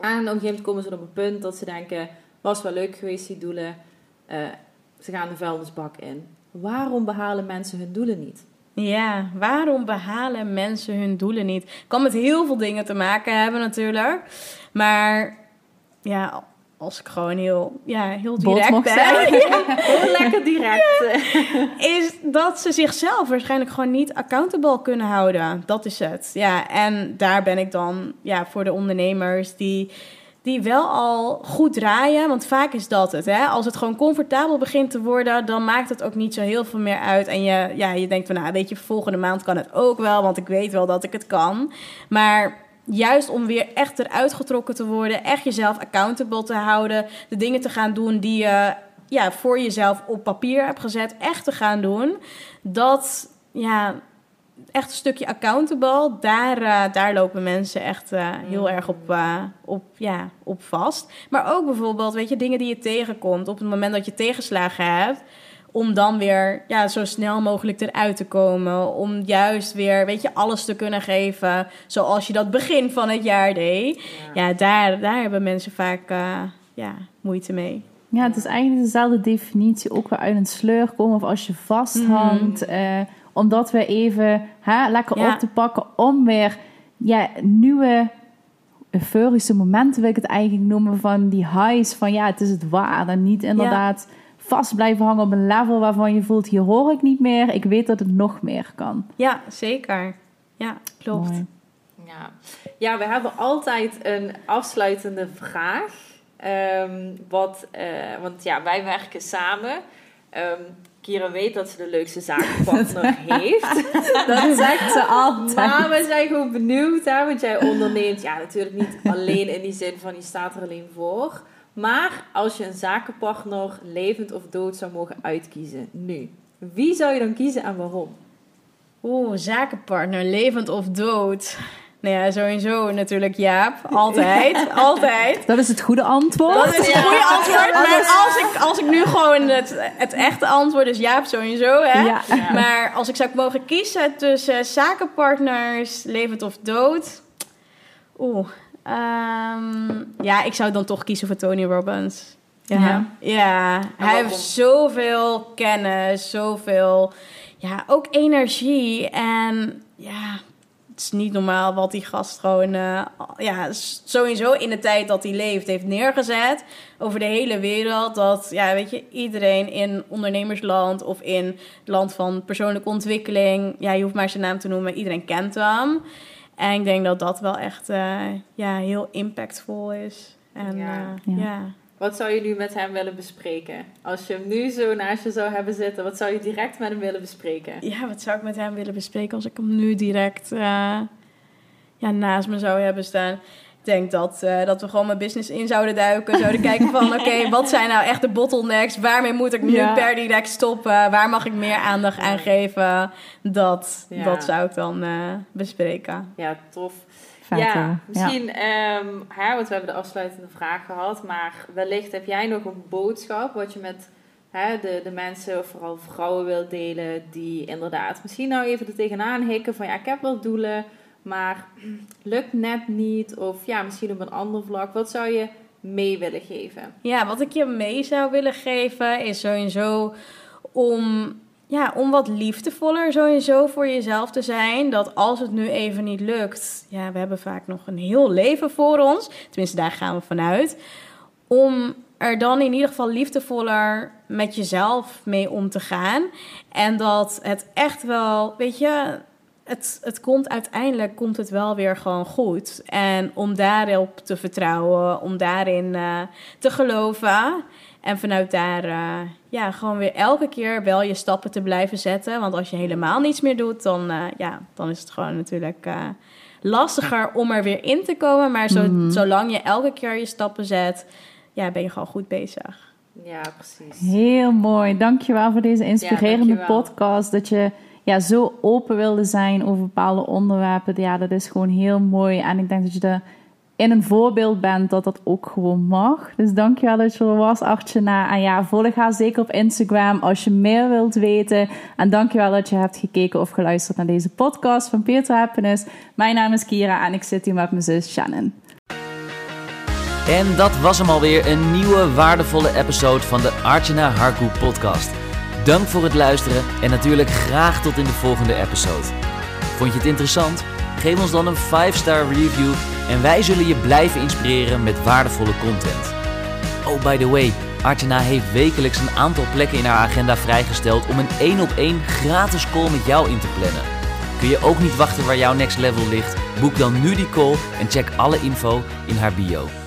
[0.00, 2.08] En op een gegeven moment komen ze op een punt dat ze denken...
[2.40, 3.76] Was wel leuk geweest, die doelen.
[4.26, 4.38] Eh,
[5.00, 6.26] ze gaan de vuilnisbak in.
[6.50, 8.46] Waarom behalen mensen hun doelen niet?
[8.74, 11.84] Ja, waarom behalen mensen hun doelen niet?
[11.88, 14.22] Kan met heel veel dingen te maken hebben natuurlijk.
[14.72, 15.36] Maar
[16.02, 16.44] ja,
[16.84, 18.82] als ik gewoon heel, ja, heel direct ben...
[19.90, 21.04] Heel lekker direct.
[21.98, 25.62] is dat ze zichzelf waarschijnlijk gewoon niet accountable kunnen houden.
[25.66, 26.30] Dat is het.
[26.34, 29.90] Ja, en daar ben ik dan ja, voor de ondernemers die,
[30.42, 32.28] die wel al goed draaien.
[32.28, 33.24] Want vaak is dat het.
[33.24, 33.46] Hè?
[33.46, 36.78] Als het gewoon comfortabel begint te worden, dan maakt het ook niet zo heel veel
[36.78, 37.26] meer uit.
[37.26, 40.22] En je, ja, je denkt van, nou, weet je, volgende maand kan het ook wel,
[40.22, 41.72] want ik weet wel dat ik het kan.
[42.08, 47.36] Maar juist om weer echt eruit getrokken te worden, echt jezelf accountable te houden, de
[47.36, 48.74] dingen te gaan doen die je
[49.08, 52.16] ja, voor jezelf op papier hebt gezet, echt te gaan doen.
[52.62, 53.94] Dat, ja,
[54.70, 59.42] echt een stukje accountable, daar, eh, daar lopen mensen echt eh, heel erg op, eh,
[59.64, 61.12] op, ja, op vast.
[61.30, 64.96] Maar ook bijvoorbeeld, weet je, dingen die je tegenkomt op het moment dat je tegenslagen
[64.96, 65.22] hebt.
[65.74, 68.94] Om dan weer ja, zo snel mogelijk eruit te komen.
[68.94, 71.66] Om juist weer, weet je, alles te kunnen geven.
[71.86, 74.02] Zoals je dat begin van het jaar deed.
[74.34, 76.40] Ja, daar, daar hebben mensen vaak eh,
[76.74, 77.82] ja, moeite mee.
[78.08, 79.90] Ja, het is eigenlijk dezelfde definitie.
[79.90, 82.64] Ook weer uit een sleur komen of als je vasthangt.
[82.64, 83.00] eh,
[83.32, 85.32] om dat weer even hè, lekker Ja.
[85.32, 85.84] op te pakken.
[85.96, 86.56] Om weer
[86.96, 88.08] ja, nieuwe
[88.90, 90.98] euphorische momenten, wil ik het eigenlijk noemen.
[90.98, 93.08] Van die highs van ja, het is het waar.
[93.08, 94.08] En niet inderdaad
[94.46, 96.48] vast blijven hangen op een level waarvan je voelt...
[96.48, 97.54] hier hoor ik niet meer.
[97.54, 99.06] Ik weet dat het nog meer kan.
[99.16, 100.16] Ja, zeker.
[100.56, 101.30] Ja, klopt.
[101.30, 101.46] Mooi.
[102.06, 102.30] Ja.
[102.78, 105.94] ja, we hebben altijd een afsluitende vraag.
[106.36, 107.86] Ehm, wat, eh,
[108.22, 109.80] want ja, wij werken samen.
[110.30, 110.62] Ehm
[111.04, 113.92] Kira weet dat ze de leukste zakenpartner heeft.
[114.26, 115.56] Dat zegt ze altijd.
[115.56, 119.72] Maar we zijn gewoon benieuwd, hè, want jij onderneemt, ja, natuurlijk niet alleen in die
[119.72, 121.42] zin van je staat er alleen voor.
[121.74, 127.18] Maar als je een zakenpartner levend of dood zou mogen uitkiezen, nu, wie zou je
[127.18, 128.16] dan kiezen en waarom?
[129.02, 131.58] Oeh, zakenpartner, levend of dood.
[132.00, 133.74] Nou ja, sowieso natuurlijk Jaap.
[133.90, 135.46] Altijd, altijd.
[135.46, 136.54] Dat is het goede antwoord.
[136.54, 137.72] Dat is het goede antwoord.
[137.72, 142.02] Maar als ik, als ik nu gewoon het, het echte antwoord is Jaap sowieso, hè.
[142.02, 142.22] Ja.
[142.52, 147.22] Maar als ik zou mogen kiezen tussen zakenpartners, levend of dood...
[148.18, 148.48] Oeh.
[148.84, 152.36] Ehm, ja, ik zou dan toch kiezen voor Tony Robbins.
[152.64, 153.06] Ja, Ja.
[153.20, 153.80] ja.
[153.96, 157.12] hij heeft zoveel kennis, zoveel...
[157.56, 159.08] Ja, ook energie.
[159.10, 160.38] En ja,
[160.90, 162.74] het is niet normaal wat die gast gewoon...
[162.74, 163.02] eh,
[163.36, 163.72] ja,
[164.04, 166.64] sowieso in de tijd dat hij leeft heeft neergezet...
[166.98, 168.14] over de hele wereld.
[168.14, 171.02] Dat, ja, weet je, iedereen in ondernemersland...
[171.02, 173.76] of in het land van persoonlijke ontwikkeling...
[173.78, 176.00] ja, je hoeft maar zijn naam te noemen, iedereen kent hem.
[176.56, 180.36] En ik denk dat dat wel echt eh, ja, heel impactvol is.
[180.52, 180.84] En Ja.
[180.86, 181.14] ja.
[181.24, 181.42] Ja.
[181.42, 181.72] ja.
[181.98, 183.84] Wat zou je nu met hem willen bespreken?
[184.02, 186.88] Als je hem nu zo naast je zou hebben zitten, wat zou je direct met
[186.88, 187.74] hem willen bespreken?
[187.80, 191.00] Ja, wat zou ik met hem willen bespreken als ik hem nu direct eh,
[191.96, 193.40] ja, naast me zou hebben staan?
[193.84, 196.38] Ik denk dat, eh, dat we gewoon mijn business in zouden duiken.
[196.38, 198.98] Zouden kijken van, oké, wat zijn nou echt de bottlenecks?
[198.98, 199.92] Waarmee moet ik nu Ja.
[199.94, 201.10] per direct stoppen?
[201.10, 203.10] Waar mag ik meer aandacht aan geven?
[203.42, 204.24] Dat, Ja.
[204.24, 205.10] dat zou ik dan eh,
[205.52, 206.32] bespreken.
[206.36, 206.92] Ja, tof.
[207.40, 212.26] Vet, ja, misschien, ehm, hè, want we hebben de afsluitende vraag gehad, maar wellicht heb
[212.26, 214.10] jij nog een boodschap wat je met
[214.50, 218.94] hè, de, de mensen, of vooral vrouwen, wilt delen, die inderdaad misschien nou even er
[218.94, 220.84] tegenaan hikken van ja, ik heb wel doelen,
[221.24, 221.66] maar
[222.22, 224.94] lukt net niet, of ja, misschien op een ander vlak.
[224.94, 225.48] Wat zou je
[225.80, 226.94] mee willen geven?
[227.00, 230.14] Ja, wat ik je mee zou willen geven is sowieso
[230.72, 231.32] om,
[231.66, 234.90] ja, om wat liefdevoller sowieso voor jezelf te zijn.
[234.90, 238.70] Dat als het nu even niet lukt, ja, we hebben vaak nog een heel leven
[238.70, 239.30] voor ons.
[239.50, 240.82] Tenminste, daar gaan we vanuit.
[241.46, 246.22] Om er dan in ieder geval liefdevoller met jezelf mee om te gaan.
[246.72, 249.18] En dat het echt wel, weet je,
[249.64, 252.82] het, het komt uiteindelijk komt het wel weer gewoon goed.
[252.86, 256.20] En om daarop te vertrouwen, om daarin eh,
[256.58, 257.64] te geloven.
[258.00, 262.40] En vanuit daar, eh, ja, gewoon weer elke keer wel je stappen te blijven zetten.
[262.40, 265.86] Want als je helemaal niets meer doet, dan, eh, ja, dan is het gewoon natuurlijk
[265.86, 266.08] eh,
[266.60, 268.50] lastiger om er weer in te komen.
[268.50, 269.10] Maar zo, Mhm.
[269.10, 271.06] zolang je elke keer je stappen zet,
[271.52, 272.92] ja, ben je gewoon goed bezig.
[273.24, 274.00] Ja, precies.
[274.10, 274.96] Heel mooi.
[274.96, 277.32] Dankjewel voor deze inspirerende podcast.
[277.32, 277.70] Dat je
[278.04, 280.94] ja, zo open wilde zijn over bepaalde onderwerpen.
[280.96, 282.40] Ja, dat is gewoon heel mooi.
[282.40, 283.22] En ik denk dat je er
[283.76, 286.30] in een voorbeeld bent dat dat ook gewoon mag.
[286.36, 288.30] Dus dankjewel dat je er was, Artjana.
[288.30, 291.68] En ja, volg haar zeker op Instagram als je meer wilt weten.
[291.96, 295.86] En dankjewel dat je hebt gekeken of geluisterd naar deze podcast van Peer to Happiness.
[296.14, 298.52] Mijn naam is Kira en ik zit hier met mijn zus Shannon.
[300.28, 305.23] En dat was hem alweer, een nieuwe waardevolle episode van de Archana Harku podcast.
[305.64, 309.06] Dank voor het luisteren en natuurlijk graag tot in de volgende episode.
[309.76, 310.64] Vond je het interessant?
[310.98, 312.72] Geef ons dan een 5-star review
[313.08, 316.14] en wij zullen je blijven inspireren met waardevolle content.
[316.86, 317.52] Oh, by the way,
[317.82, 322.00] Archana heeft wekelijks een aantal plekken in haar agenda vrijgesteld om een 1 op 1
[322.06, 323.82] gratis call met jou in te plannen.
[324.38, 326.36] Kun je ook niet wachten waar jouw next level ligt?
[326.60, 329.83] Boek dan nu die call en check alle info in haar bio.